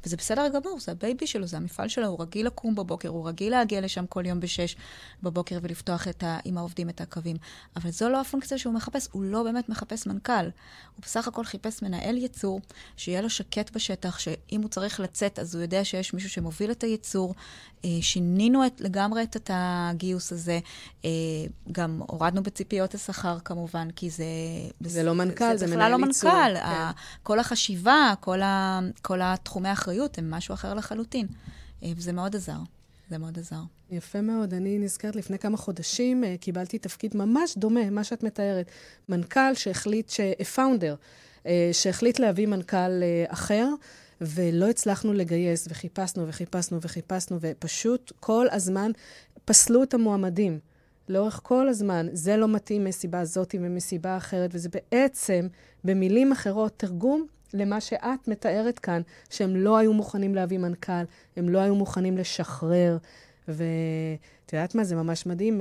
וזה 0.05 0.17
בסדר 0.17 0.49
גמור, 0.49 0.81
זה 0.81 0.93
ה 0.93 1.00
baby 1.00 1.27
שלו, 1.27 1.47
זה 1.47 1.57
המפעל 1.57 1.89
שלו, 1.89 2.07
הוא 2.07 2.23
רגיל 2.23 2.47
לקום 2.47 2.75
בבוקר, 2.75 3.09
הוא 3.09 3.29
רגיל 3.29 3.51
להגיע 3.51 3.81
לשם 3.81 4.07
כל 4.07 4.27
יום 4.27 4.41
בשש 4.41 4.77
בבוקר 5.23 5.59
ולפתוח 5.63 6.09
את 6.09 6.23
ה, 6.23 6.39
עם 6.45 6.59
העובדים 6.59 6.89
את 6.89 7.01
הקווים. 7.01 7.37
אבל 7.77 7.91
זו 7.91 8.09
לא 8.09 8.21
הפונקציה 8.21 8.59
שהוא 8.59 8.75
מחפש, 8.75 9.09
הוא 9.13 9.25
לא 9.25 9.43
באמת 9.43 9.69
מחפש 9.69 10.07
מנכ"ל. 10.07 10.45
הוא 10.45 11.03
בסך 11.03 11.29
הכל 11.29 11.45
חיפש 11.45 11.83
מנהל 11.83 12.17
ייצור, 12.17 12.61
שיהיה 12.97 13.21
לו 13.21 13.31
שקט 13.31 13.71
בשטח, 13.75 14.19
שאם 14.19 14.61
הוא 14.63 14.69
צריך 14.69 15.01
לצאת, 15.01 15.39
אז 15.39 15.55
הוא 15.55 15.63
יודע 15.63 15.85
שיש 15.85 16.15
מישהו 16.15 16.31
שמוביל 16.31 16.71
את 16.71 16.83
הייצור. 16.83 17.35
אה, 17.85 17.91
שינינו 18.01 18.67
את, 18.67 18.81
לגמרי 18.81 19.23
את 19.23 19.51
הגיוס 19.55 20.33
הזה. 20.33 20.61
אה, 21.67 21.73
גם 21.73 22.03
הורדנו 22.07 22.43
בציפיות 22.43 22.95
השכר 22.95 23.39
כמובן, 23.45 23.89
כי 23.97 24.11
זה... 24.11 24.25
זה 24.81 25.03
לא 25.03 25.15
מנכ"ל, 25.15 25.57
זה, 25.57 25.67
זה 25.67 25.77
מנהל 25.77 25.93
ייצור. 25.93 26.13
זה 26.13 26.29
בכלל 26.29 26.51
לא 26.51 26.57
מנכ"ל. 26.57 26.67
כן. 26.67 27.03
כל 27.23 27.39
החשיבה, 27.39 28.15
כל, 28.21 28.43
ה, 28.43 28.81
כל 29.03 29.21
התחומי 29.23 29.69
האחריות 29.69 30.19
הם 30.19 30.31
משהו 30.31 30.55
אחר 30.55 30.75
לחלוטין. 30.75 31.27
אה, 31.83 31.93
וזה 31.97 32.13
מאוד 32.13 32.37
עזר. 32.37 32.59
זה 33.11 33.19
מאוד 33.19 33.39
עזר. 33.39 33.61
יפה 33.91 34.21
מאוד. 34.21 34.55
אני 34.55 34.79
נזכרת, 34.79 35.17
לפני 35.17 35.39
כמה 35.39 35.57
חודשים 35.57 36.25
אה, 36.25 36.35
קיבלתי 36.41 36.79
תפקיד 36.79 37.17
ממש 37.17 37.55
דומה, 37.59 37.91
מה 37.91 38.05
שאת 38.05 38.23
מתארת. 38.23 38.71
מנכ"ל 39.09 39.55
שהחליט, 39.55 40.11
ש... 40.11 40.21
פאונדר, 40.55 40.95
שהחליט 41.73 42.19
להביא 42.19 42.47
מנכ"ל 42.47 43.03
אחר. 43.29 43.69
ולא 44.25 44.69
הצלחנו 44.71 45.13
לגייס, 45.13 45.67
וחיפשנו 45.71 46.29
וחיפשנו 46.29 46.79
וחיפשנו, 46.83 47.39
ופשוט 47.41 48.13
כל 48.21 48.47
הזמן 48.51 48.91
פסלו 49.45 49.83
את 49.83 49.95
המועמדים. 49.95 50.59
לאורך 51.13 51.41
כל 51.43 51.69
הזמן, 51.69 52.07
זה 52.13 52.37
לא 52.37 52.49
מתאים 52.49 52.85
מסיבה 52.85 53.25
זאתי 53.25 53.59
ומסיבה 53.61 54.17
אחרת, 54.17 54.51
וזה 54.53 54.69
בעצם, 54.69 55.47
במילים 55.85 56.33
אחרות, 56.33 56.73
תרגום 56.77 57.27
למה 57.55 57.81
שאת 57.81 58.29
מתארת 58.29 58.79
כאן, 58.79 59.03
שהם 59.31 59.57
לא 59.57 59.77
היו 59.77 59.93
מוכנים 59.93 60.35
להביא 60.35 60.59
מנכ"ל, 60.59 61.03
הם 61.37 61.49
לא 61.49 61.59
היו 61.59 61.75
מוכנים 61.75 62.19
לשחרר. 62.19 62.99
ואת 63.49 64.53
יודעת 64.53 64.75
מה, 64.75 64.85
זה 64.85 64.97
ממש 64.97 65.27
מדהים 65.27 65.61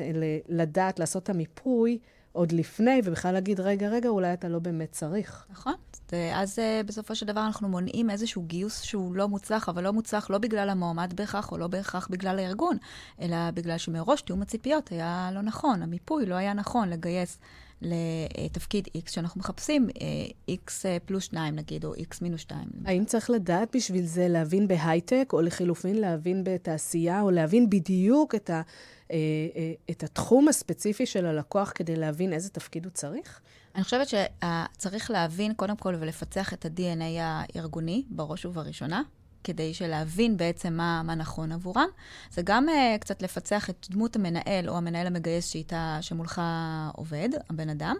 לדעת, 0.49 0.99
לעשות 0.99 1.23
את 1.23 1.29
המיפוי 1.29 1.97
עוד 2.31 2.51
לפני, 2.51 3.01
ובכלל 3.03 3.31
להגיד, 3.31 3.59
רגע, 3.59 3.89
רגע, 3.89 4.09
אולי 4.09 4.33
אתה 4.33 4.47
לא 4.47 4.59
באמת 4.59 4.91
צריך. 4.91 5.45
נכון. 5.49 5.73
אז 6.35 6.59
uh, 6.59 6.87
בסופו 6.87 7.15
של 7.15 7.25
דבר 7.25 7.45
אנחנו 7.45 7.69
מונעים 7.69 8.09
איזשהו 8.09 8.43
גיוס 8.43 8.81
שהוא 8.81 9.15
לא 9.15 9.27
מוצלח, 9.27 9.69
אבל 9.69 9.83
לא 9.83 9.93
מוצלח 9.93 10.29
לא 10.29 10.37
בגלל 10.37 10.69
המועמד 10.69 11.13
בהכרח, 11.15 11.51
או 11.51 11.57
לא 11.57 11.67
בהכרח 11.67 12.07
בגלל 12.11 12.39
הארגון, 12.39 12.77
אלא 13.21 13.51
בגלל 13.53 13.77
שמראש 13.77 14.21
תיאום 14.21 14.41
הציפיות 14.41 14.89
היה 14.89 15.29
לא 15.33 15.41
נכון, 15.41 15.81
המיפוי 15.81 16.25
לא 16.25 16.35
היה 16.35 16.53
נכון 16.53 16.89
לגייס 16.89 17.39
לתפקיד 17.81 18.87
X, 18.97 19.11
שאנחנו 19.11 19.39
מחפשים 19.39 19.87
uh, 19.89 20.51
X 20.51 20.71
פלוס 21.05 21.23
2 21.23 21.55
נגיד, 21.55 21.85
או 21.85 21.93
X 21.93 22.17
מינוס 22.21 22.41
2. 22.41 22.59
האם 22.85 23.05
צריך 23.05 23.29
לדעת 23.29 23.75
בשביל 23.75 24.05
זה 24.05 24.27
להבין 24.27 24.67
בהייטק, 24.67 25.29
או 25.33 25.41
לחילופין 25.41 25.97
להבין 25.97 26.43
בתעשייה, 26.43 27.21
או 27.21 27.31
להבין 27.31 27.69
בדיוק 27.69 28.35
את 28.35 28.49
ה... 28.49 28.61
אה, 29.11 29.17
אה, 29.55 29.73
את 29.91 30.03
התחום 30.03 30.47
הספציפי 30.47 31.05
של 31.05 31.25
הלקוח 31.25 31.71
כדי 31.75 31.95
להבין 31.95 32.33
איזה 32.33 32.49
תפקיד 32.49 32.85
הוא 32.85 32.91
צריך? 32.91 33.39
אני 33.75 33.83
חושבת 33.83 34.07
שצריך 34.07 35.11
להבין 35.11 35.53
קודם 35.53 35.75
כל 35.75 35.95
ולפצח 35.99 36.53
את 36.53 36.65
ה-DNA 36.65 37.19
הארגוני, 37.19 38.03
בראש 38.09 38.45
ובראשונה, 38.45 39.01
כדי 39.43 39.73
שלהבין 39.73 40.37
בעצם 40.37 40.73
מה, 40.73 41.01
מה 41.03 41.15
נכון 41.15 41.51
עבורם. 41.51 41.87
זה 42.31 42.41
גם 42.41 42.69
uh, 42.69 42.97
קצת 42.97 43.21
לפצח 43.21 43.69
את 43.69 43.87
דמות 43.89 44.15
המנהל 44.15 44.69
או 44.69 44.77
המנהל 44.77 45.07
המגייס 45.07 45.47
שאיתה, 45.47 45.97
שמולך 46.01 46.41
עובד, 46.93 47.29
הבן 47.49 47.69
אדם, 47.69 47.95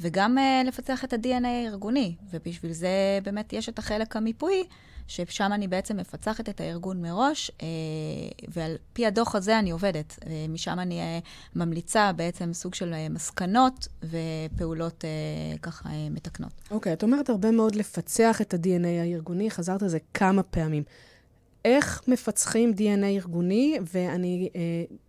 וגם 0.00 0.38
uh, 0.38 0.68
לפצח 0.68 1.04
את 1.04 1.12
ה-DNA 1.12 1.46
הארגוני. 1.46 2.14
ובשביל 2.30 2.72
זה 2.72 3.18
באמת 3.22 3.52
יש 3.52 3.68
את 3.68 3.78
החלק 3.78 4.16
המיפוי. 4.16 4.64
ששם 5.08 5.50
אני 5.52 5.68
בעצם 5.68 5.96
מפצחת 5.96 6.48
את 6.48 6.60
הארגון 6.60 7.02
מראש, 7.02 7.50
אה, 7.62 7.66
ועל 8.48 8.76
פי 8.92 9.06
הדוח 9.06 9.34
הזה 9.34 9.58
אני 9.58 9.70
עובדת. 9.70 10.18
אה, 10.26 10.46
משם 10.48 10.78
אני 10.80 11.00
אה, 11.00 11.18
ממליצה 11.54 12.12
בעצם 12.12 12.52
סוג 12.52 12.74
של 12.74 12.94
מסקנות 13.10 13.88
ופעולות 14.02 15.04
ככה 15.62 15.88
מתקנות. 16.10 16.52
אוקיי, 16.70 16.92
okay, 16.92 16.96
את 16.96 17.02
אומרת 17.02 17.28
הרבה 17.28 17.50
מאוד 17.50 17.74
לפצח 17.74 18.40
את 18.40 18.54
ה-DNA 18.54 18.86
הארגוני, 18.86 19.50
חזרת 19.50 19.82
על 19.82 19.88
זה 19.88 19.98
כמה 20.14 20.42
פעמים. 20.42 20.82
איך 21.64 22.02
מפצחים 22.08 22.72
DNA 22.76 23.04
ארגוני, 23.04 23.78
ואני 23.92 24.48
אה, 24.56 24.60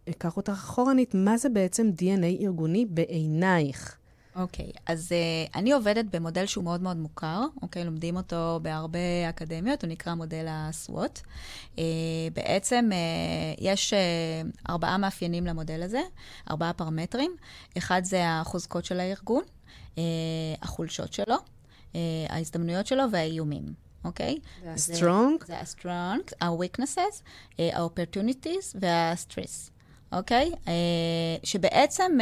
אקח 0.10 0.38
אותך 0.38 0.52
אחורנית, 0.52 1.14
מה 1.14 1.38
זה 1.38 1.50
בעצם 1.50 1.90
DNA 2.00 2.42
ארגוני 2.42 2.86
בעינייך? 2.86 3.98
אוקיי, 4.36 4.66
okay, 4.66 4.80
אז 4.86 5.12
uh, 5.12 5.52
אני 5.56 5.72
עובדת 5.72 6.06
במודל 6.06 6.46
שהוא 6.46 6.64
מאוד 6.64 6.82
מאוד 6.82 6.98
מוכר, 6.98 7.42
אוקיי? 7.62 7.82
Okay, 7.82 7.86
לומדים 7.86 8.18
אותו 8.18 8.60
בהרבה 8.62 9.30
אקדמיות, 9.30 9.84
הוא 9.84 9.90
נקרא 9.90 10.14
מודל 10.14 10.48
ה-SWOT. 10.48 11.20
Uh, 11.76 11.80
בעצם 12.34 12.90
uh, 12.92 13.58
יש 13.62 13.94
uh, 13.94 14.70
ארבעה 14.70 14.98
מאפיינים 14.98 15.46
למודל 15.46 15.84
הזה, 15.84 16.02
ארבעה 16.52 16.74
פרמטרים. 16.74 17.36
אחד 17.78 18.02
זה 18.04 18.22
החוזקות 18.26 18.86
של 18.86 19.00
הארגון, 19.00 19.44
uh, 19.96 20.00
החולשות 20.62 21.14
שלו, 21.14 21.36
uh, 21.36 21.96
ההזדמנויות 22.30 22.88
שלו 22.88 23.04
והאיומים. 23.12 23.74
אוקיי? 24.06 24.40
זה 24.76 24.94
ה-strong. 24.94 25.46
זה 25.46 25.58
ה-strong, 25.58 26.34
ה-weaknesses, 26.42 27.22
ה-opportunities 27.60 28.78
וה-stress, 28.82 29.72
אוקיי? 30.12 30.52
שבעצם 31.44 32.18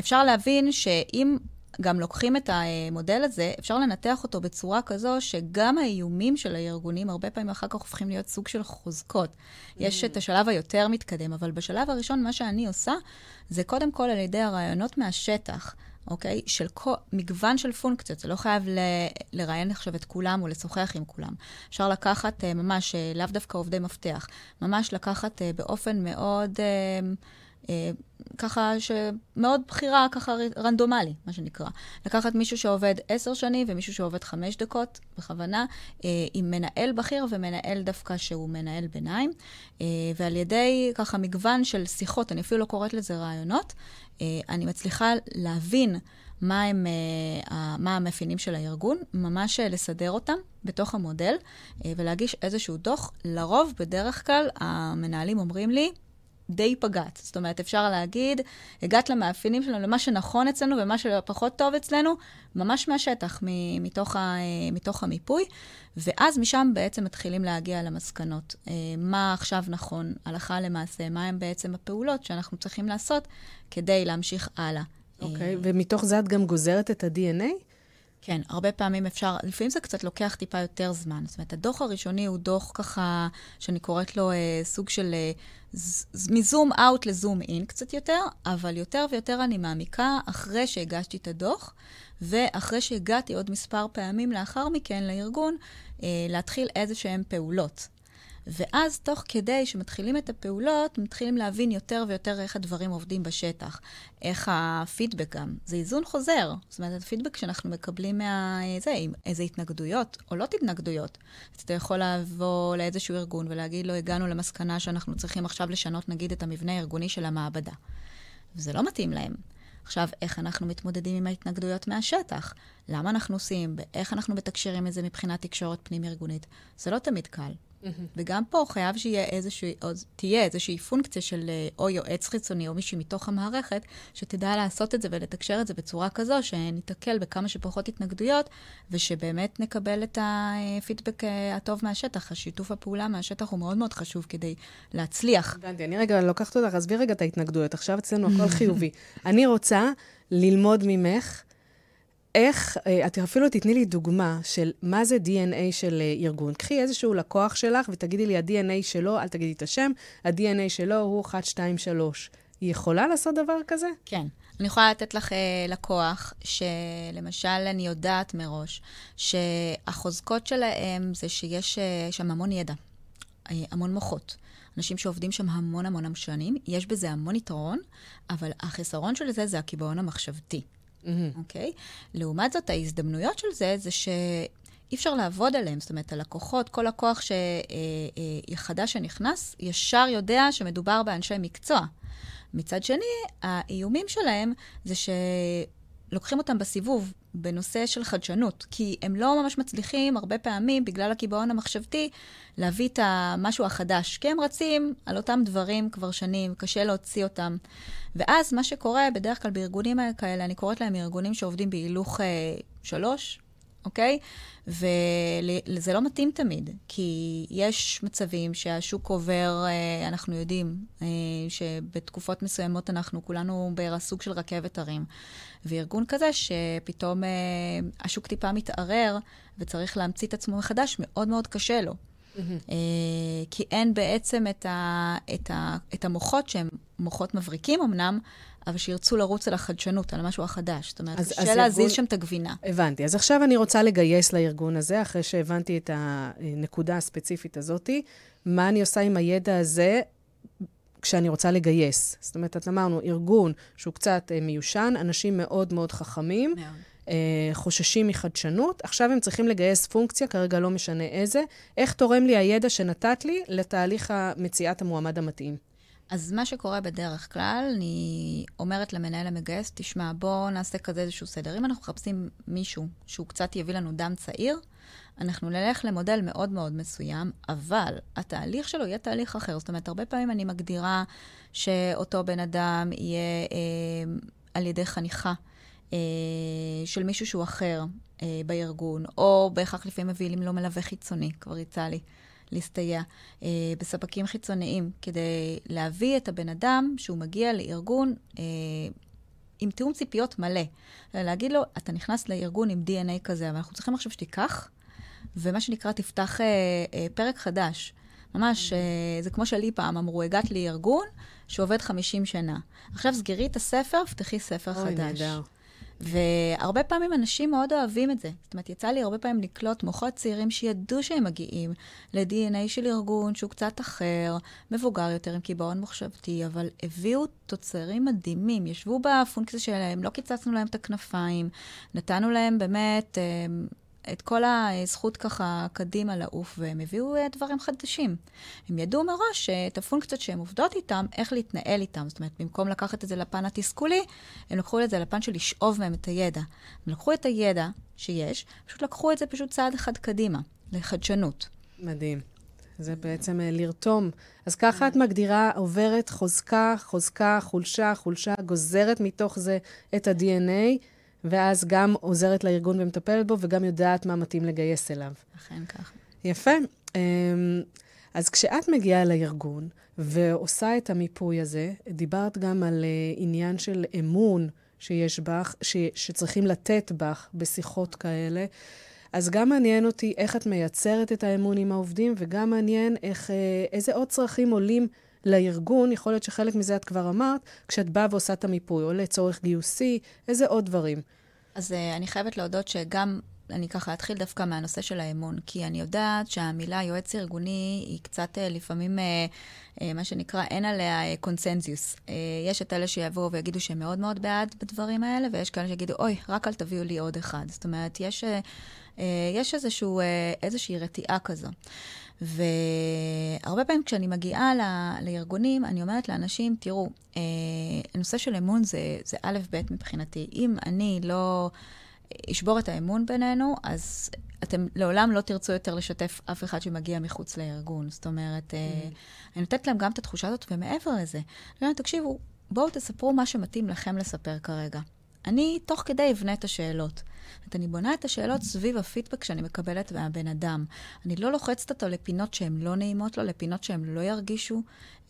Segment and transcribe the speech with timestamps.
[0.00, 1.36] אפשר להבין שאם
[1.80, 7.30] גם לוקחים את המודל הזה, אפשר לנתח אותו בצורה כזו שגם האיומים של הארגונים הרבה
[7.30, 9.30] פעמים אחר כך הופכים להיות סוג של חוזקות.
[9.30, 9.72] Mm.
[9.76, 12.92] יש את השלב היותר מתקדם, אבל בשלב הראשון מה שאני עושה
[13.50, 15.74] זה קודם כל על ידי הרעיונות מהשטח.
[16.08, 16.40] אוקיי?
[16.46, 18.18] של כל, מגוון של פונקציות.
[18.18, 18.78] זה לא חייב ל,
[19.32, 21.34] לראיין עכשיו את כולם או לשוחח עם כולם.
[21.68, 24.26] אפשר לקחת uh, ממש, uh, לאו דווקא עובדי מפתח,
[24.62, 26.50] ממש לקחת uh, באופן מאוד...
[26.56, 27.16] Uh,
[28.38, 31.66] ככה שמאוד בחירה, ככה רנדומלי, מה שנקרא.
[32.06, 35.66] לקחת מישהו שעובד עשר שנים ומישהו שעובד חמש דקות, בכוונה,
[36.04, 39.32] אה, עם מנהל בכיר ומנהל דווקא שהוא מנהל ביניים,
[39.80, 43.72] אה, ועל ידי ככה מגוון של שיחות, אני אפילו לא קוראת לזה רעיונות,
[44.20, 45.96] אה, אני מצליחה להבין
[46.42, 46.86] מה, הם,
[47.50, 51.34] אה, מה המאפיינים של הארגון, ממש אה, לסדר אותם בתוך המודל
[51.84, 53.12] אה, ולהגיש איזשהו דוח.
[53.24, 55.90] לרוב, בדרך כלל, המנהלים אומרים לי,
[56.50, 57.20] די פגעת.
[57.22, 58.40] זאת אומרת, אפשר להגיד,
[58.82, 62.14] הגעת למאפיינים שלנו, למה שנכון אצלנו ומה שפחות טוב אצלנו,
[62.54, 63.40] ממש מהשטח,
[63.80, 64.36] מתוך, ה,
[64.72, 65.44] מתוך המיפוי,
[65.96, 68.54] ואז משם בעצם מתחילים להגיע למסקנות.
[68.68, 73.28] אה, מה עכשיו נכון, הלכה למעשה, מה הם בעצם הפעולות שאנחנו צריכים לעשות
[73.70, 74.82] כדי להמשיך הלאה.
[75.20, 77.71] אוקיי, okay, ומתוך זה את גם גוזרת את ה-DNA?
[78.24, 81.24] כן, הרבה פעמים אפשר, לפעמים זה קצת לוקח טיפה יותר זמן.
[81.26, 85.32] זאת אומרת, הדוח הראשוני הוא דוח ככה, שאני קוראת לו אה, סוג של אה,
[86.30, 91.74] מזום אאוט לזום אין קצת יותר, אבל יותר ויותר אני מעמיקה אחרי שהגשתי את הדוח,
[92.20, 95.56] ואחרי שהגעתי עוד מספר פעמים לאחר מכן לארגון,
[96.02, 97.88] אה, להתחיל איזה שהן פעולות.
[98.46, 103.80] ואז תוך כדי שמתחילים את הפעולות, מתחילים להבין יותר ויותר איך הדברים עובדים בשטח.
[104.22, 105.54] איך הפידבק גם.
[105.64, 106.54] זה איזון חוזר.
[106.68, 108.60] זאת אומרת, הפידבק שאנחנו מקבלים מה...
[108.80, 111.18] זה, עם איזה התנגדויות או לא התנגדויות.
[111.56, 116.32] אז אתה יכול לבוא לאיזשהו ארגון ולהגיד לו, הגענו למסקנה שאנחנו צריכים עכשיו לשנות, נגיד,
[116.32, 117.72] את המבנה הארגוני של המעבדה.
[118.56, 119.34] וזה לא מתאים להם.
[119.84, 122.54] עכשיו, איך אנחנו מתמודדים עם ההתנגדויות מהשטח?
[122.88, 123.76] למה אנחנו עושים?
[123.94, 126.46] איך אנחנו מתקשרים את זה מבחינת תקשורת פנים-ארגונית?
[126.78, 127.52] זה לא תמיד קל.
[127.82, 127.86] Mm-hmm.
[128.16, 129.74] וגם פה חייב שיהיה איזושהי,
[130.24, 133.82] איזושהי פונקציה של אה, או יועץ חיצוני או מישהי מתוך המערכת,
[134.14, 138.50] שתדע לעשות את זה ולתקשר את זה בצורה כזו שניתקל בכמה שפחות התנגדויות,
[138.90, 142.32] ושבאמת נקבל את הפידבק אה, הטוב מהשטח.
[142.32, 144.54] השיתוף הפעולה מהשטח הוא מאוד מאוד חשוב כדי
[144.94, 145.54] להצליח.
[145.54, 148.90] הבנתי, אני רגע לוקחת אותך, עזבי רגע את ההתנגדויות, עכשיו אצלנו הכל חיובי.
[149.26, 149.90] אני רוצה
[150.30, 151.42] ללמוד ממך.
[152.34, 156.54] איך, אה, את אפילו תתני לי דוגמה של מה זה DNA של אה, ארגון.
[156.54, 159.92] קחי איזשהו לקוח שלך ותגידי לי, ה-DNA שלו, אל תגידי את השם,
[160.24, 162.30] ה-DNA שלו הוא 1, 2, 3.
[162.60, 163.86] היא יכולה לעשות דבר כזה?
[164.04, 164.26] כן.
[164.60, 165.34] אני יכולה לתת לך uh,
[165.68, 168.82] לקוח, שלמשל אני יודעת מראש,
[169.16, 172.74] שהחוזקות שלהם זה שיש uh, שם המון ידע,
[173.48, 174.36] uh, המון מוחות.
[174.76, 177.78] אנשים שעובדים שם המון המון שנים, יש בזה המון יתרון,
[178.30, 180.62] אבל החסרון של זה זה הקיבעון המחשבתי.
[181.04, 181.38] Mm-hmm.
[181.38, 181.72] אוקיי?
[181.74, 181.78] Mm-hmm.
[181.78, 182.14] Okay?
[182.14, 184.08] לעומת זאת, ההזדמנויות של זה, זה ש...
[184.92, 185.80] אי אפשר לעבוד עליהם.
[185.80, 187.32] זאת אומרת, הלקוחות, כל לקוח ש...
[187.32, 187.36] אה,
[188.50, 191.80] אה, חדש שנכנס, ישר יודע שמדובר באנשי מקצוע.
[192.54, 192.98] מצד שני,
[193.42, 194.52] האיומים שלהם
[194.84, 201.12] זה שלוקחים אותם בסיבוב בנושא של חדשנות, כי הם לא ממש מצליחים, הרבה פעמים, בגלל
[201.12, 202.10] הקיבעון המחשבתי,
[202.58, 204.18] להביא את המשהו החדש.
[204.18, 207.56] כי הם רצים על אותם דברים כבר שנים, קשה להוציא אותם.
[208.16, 212.26] ואז מה שקורה, בדרך כלל בארגונים כאלה, אני קוראת להם ארגונים שעובדים בהילוך אה,
[212.82, 213.41] שלוש,
[213.84, 214.18] אוקיי?
[214.66, 221.06] וזה לא מתאים תמיד, כי יש מצבים שהשוק עובר, אה, אנחנו יודעים אה,
[221.48, 225.04] שבתקופות מסוימות אנחנו כולנו בסוג של רכבת הרים.
[225.64, 227.28] וארגון כזה שפתאום אה,
[228.00, 229.18] השוק טיפה מתערער
[229.58, 231.92] וצריך להמציא את עצמו מחדש, מאוד מאוד קשה לו.
[231.92, 232.72] Mm-hmm.
[233.50, 236.68] כי אין בעצם את, ה, את, ה, את המוחות שהם
[236.98, 238.18] מוחות מבריקים אמנם,
[238.66, 240.88] אבל שירצו לרוץ על החדשנות, על המשהו החדש.
[240.88, 241.90] זאת אומרת, קשה להזיז ארגון...
[241.94, 242.54] שם את הגבינה.
[242.64, 243.04] הבנתי.
[243.04, 247.90] אז עכשיו אני רוצה לגייס לארגון הזה, אחרי שהבנתי את הנקודה הספציפית הזאת.
[248.46, 250.00] מה אני עושה עם הידע הזה
[251.02, 252.16] כשאני רוצה לגייס?
[252.20, 256.54] זאת אומרת, אמרנו, ארגון שהוא קצת אה, מיושן, אנשים מאוד מאוד חכמים.
[256.56, 256.66] מאוד.
[257.08, 261.42] אה, חוששים מחדשנות, עכשיו הם צריכים לגייס פונקציה, כרגע לא משנה איזה.
[261.76, 265.71] איך תורם לי הידע שנתת לי לתהליך מציאת המועמד המתאים?
[266.12, 271.58] אז מה שקורה בדרך כלל, אני אומרת למנהל המגייס, תשמע, בוא נעשה כזה איזשהו סדר.
[271.58, 274.60] אם אנחנו מחפשים מישהו שהוא קצת יביא לנו דם צעיר,
[275.20, 279.58] אנחנו נלך למודל מאוד מאוד מסוים, אבל התהליך שלו יהיה תהליך אחר.
[279.58, 281.04] זאת אומרת, הרבה פעמים אני מגדירה
[281.52, 284.12] שאותו בן אדם יהיה אה,
[284.54, 285.32] על ידי חניכה.
[285.92, 285.98] אה,
[286.84, 287.84] של מישהו שהוא אחר
[288.22, 292.00] אה, בארגון, או בהכרח לפעמים מביאים לו מלווה חיצוני, כבר יצא לי
[292.52, 293.02] להסתייע
[293.42, 298.44] אה, בספקים חיצוניים, כדי להביא את הבן אדם שהוא מגיע לארגון אה,
[299.60, 300.62] עם תיאום ציפיות מלא.
[301.14, 304.68] להגיד לו, אתה נכנס לארגון עם DNA כזה, אבל אנחנו צריכים עכשיו שתיקח,
[305.36, 306.46] ומה שנקרא, תפתח אה,
[306.94, 307.94] אה, פרק חדש.
[308.34, 308.72] ממש,
[309.20, 311.06] זה כמו שלי פעם אמרו, הגעת לארגון
[311.48, 312.58] שעובד 50 שנה.
[312.92, 315.20] עכשיו סגרי את הספר, פתחי ספר אוי, חדש.
[315.20, 315.42] אוי, נהדר.
[316.02, 318.30] והרבה פעמים אנשים מאוד אוהבים את זה.
[318.44, 321.72] זאת אומרת, יצא לי הרבה פעמים לקלוט מוחות צעירים שידעו שהם מגיעים
[322.14, 324.36] ל-DNA של ארגון שהוא קצת אחר,
[324.70, 328.66] מבוגר יותר עם קיבעון מחשבתי, אבל הביאו תוצרים מדהימים.
[328.66, 331.48] ישבו בפונקציה שלהם, לא קיצצנו להם את הכנפיים,
[331.94, 333.18] נתנו להם באמת...
[334.08, 338.16] אה, את כל הזכות ככה קדימה לעוף, והם הביאו אה, דברים חדשים.
[338.68, 342.08] הם ידעו מראש את הפונקציות שהן עובדות איתם, איך להתנהל איתם.
[342.08, 344.00] זאת אומרת, במקום לקחת את זה לפן התסכולי,
[344.50, 346.40] הם לקחו את זה לפן של לשאוב מהם את הידע.
[346.86, 350.40] הם לקחו את הידע שיש, פשוט לקחו את זה פשוט צעד אחד קדימה,
[350.72, 351.48] לחדשנות.
[351.78, 352.20] מדהים.
[352.78, 354.10] זה בעצם uh, לרתום.
[354.46, 359.58] אז ככה את מגדירה, עוברת חוזקה, חוזקה, חולשה, חולשה, גוזרת מתוך זה
[359.94, 360.84] את ה-DNA,
[361.24, 365.12] ואז גם עוזרת לארגון ומטפלת בו, וגם יודעת מה מתאים לגייס אליו.
[365.36, 365.92] אכן כך.
[366.24, 366.50] יפה.
[366.94, 367.62] אמ,
[368.14, 374.48] אז כשאת מגיעה לארגון ועושה את המיפוי הזה, דיברת גם על uh, עניין של אמון
[374.78, 378.44] שיש בך, ש, שצריכים לתת בך בשיחות כאלה.
[379.12, 383.32] אז גם מעניין אותי איך את מייצרת את האמון עם העובדים, וגם מעניין איך, uh,
[383.72, 384.88] איזה עוד צרכים עולים
[385.26, 389.42] לארגון, יכול להיות שחלק מזה את כבר אמרת, כשאת באה ועושה את המיפוי, או לצורך
[389.42, 391.00] גיוסי, איזה עוד דברים?
[391.54, 395.80] אז uh, אני חייבת להודות שגם אני ככה אתחיל דווקא מהנושא של האמון, כי אני
[395.80, 401.96] יודעת שהמילה יועץ ארגוני היא קצת אה, לפעמים, אה, מה שנקרא, אין עליה קונסנזיוס.
[402.48, 406.16] יש את אלה שיבואו ויגידו שהם מאוד מאוד בעד בדברים האלה, ויש כאלה שיגידו, אוי,
[406.28, 407.44] רק אל תביאו לי עוד אחד.
[407.48, 408.24] זאת אומרת, יש,
[409.34, 410.00] יש איזשהו,
[410.42, 411.48] איזושהי רתיעה כזו.
[412.22, 414.60] והרבה פעמים כשאני מגיעה ל,
[415.04, 416.88] לארגונים, אני אומרת לאנשים, תראו,
[417.94, 420.28] הנושא של אמון זה, זה א', ב' מבחינתי.
[420.32, 421.50] אם אני לא...
[422.28, 424.10] ישבור את האמון בינינו, אז
[424.42, 427.90] אתם לעולם לא תרצו יותר לשתף אף אחד שמגיע מחוץ לארגון.
[427.90, 428.86] זאת אומרת, mm.
[429.36, 431.24] אני נותנת להם גם את התחושה הזאת, ומעבר לזה, אני
[431.62, 432.18] אומרת, תקשיבו,
[432.50, 434.80] בואו תספרו מה שמתאים לכם לספר כרגע.
[435.26, 437.02] אני תוך כדי אבנה את השאלות.
[437.44, 440.64] זאת אני בונה את השאלות סביב הפידבק שאני מקבלת מהבן אדם.
[441.06, 444.62] אני לא לוחצת אותו לפינות שהן לא נעימות לו, לפינות שהן לא ירגישו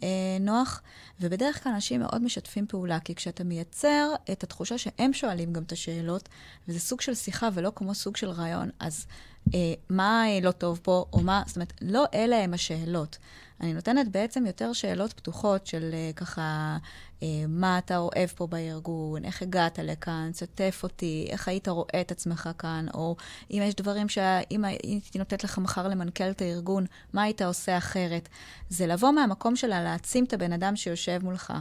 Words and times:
אה, 0.03 0.09
נוח, 0.41 0.83
ובדרך 1.21 1.63
כלל 1.63 1.73
אנשים 1.73 2.01
מאוד 2.01 2.23
משתפים 2.23 2.67
פעולה, 2.67 3.01
כי 3.01 3.15
כשאתה 3.15 3.45
מייצר 3.45 4.09
את 4.33 4.43
התחושה 4.43 4.79
שהם 4.79 5.13
שואלים 5.13 5.53
גם 5.53 5.63
את 5.63 5.73
השאלות, 5.73 6.29
וזה 6.69 6.81
סוג 6.81 7.01
של 7.01 7.15
שיחה 7.15 7.49
ולא 7.55 7.73
כמו 7.75 7.95
סוג 7.95 8.17
של 8.17 8.31
רעיון, 8.31 8.71
אז 8.81 9.07
מה 9.91 10.25
לא 10.43 10.51
טוב 10.51 10.81
פה, 10.83 11.05
או 11.13 11.21
מה, 11.21 11.43
זאת 11.47 11.57
אומרת, 11.57 11.73
לא 11.83 12.05
אלה 12.15 12.45
הם 12.45 12.55
השאלות. 12.55 13.19
אני 13.63 13.73
נותנת 13.73 14.09
בעצם 14.09 14.47
יותר 14.47 14.73
שאלות 14.73 15.13
פתוחות 15.13 15.67
של 15.67 15.91
uh, 15.93 16.17
ככה, 16.17 16.77
מה 17.49 17.79
אתה 17.79 17.97
אוהב 17.97 18.29
פה 18.37 18.47
בארגון, 18.47 19.25
איך 19.25 19.43
הגעת 19.43 19.79
לכאן, 19.79 20.31
שתף 20.35 20.81
אותי, 20.83 21.27
איך 21.31 21.49
היית 21.49 21.69
רואה 21.69 22.01
את 22.01 22.11
עצמך 22.11 22.51
כאן, 22.59 22.87
או 22.95 23.17
אם 23.51 23.63
יש 23.63 23.75
דברים 23.75 24.09
שאם 24.09 24.65
הייתי 24.65 25.19
נותנת 25.19 25.45
לך 25.45 25.59
מחר 25.59 25.89
למנכ"ל 25.89 26.31
את 26.31 26.43
הארגון, 26.43 26.87
מה 27.13 27.23
היית 27.23 27.43
עושה 27.43 27.79
אחרת? 27.79 28.29
זה 28.69 28.87
לבוא 28.87 29.11
מהמקום 29.11 29.57
שלה 29.57 29.83
להעצים 29.83 30.25
את 30.25 30.33
הבן 30.33 30.53
אדם 30.53 30.77
שיושב 30.77 31.21
מולך, 31.23 31.53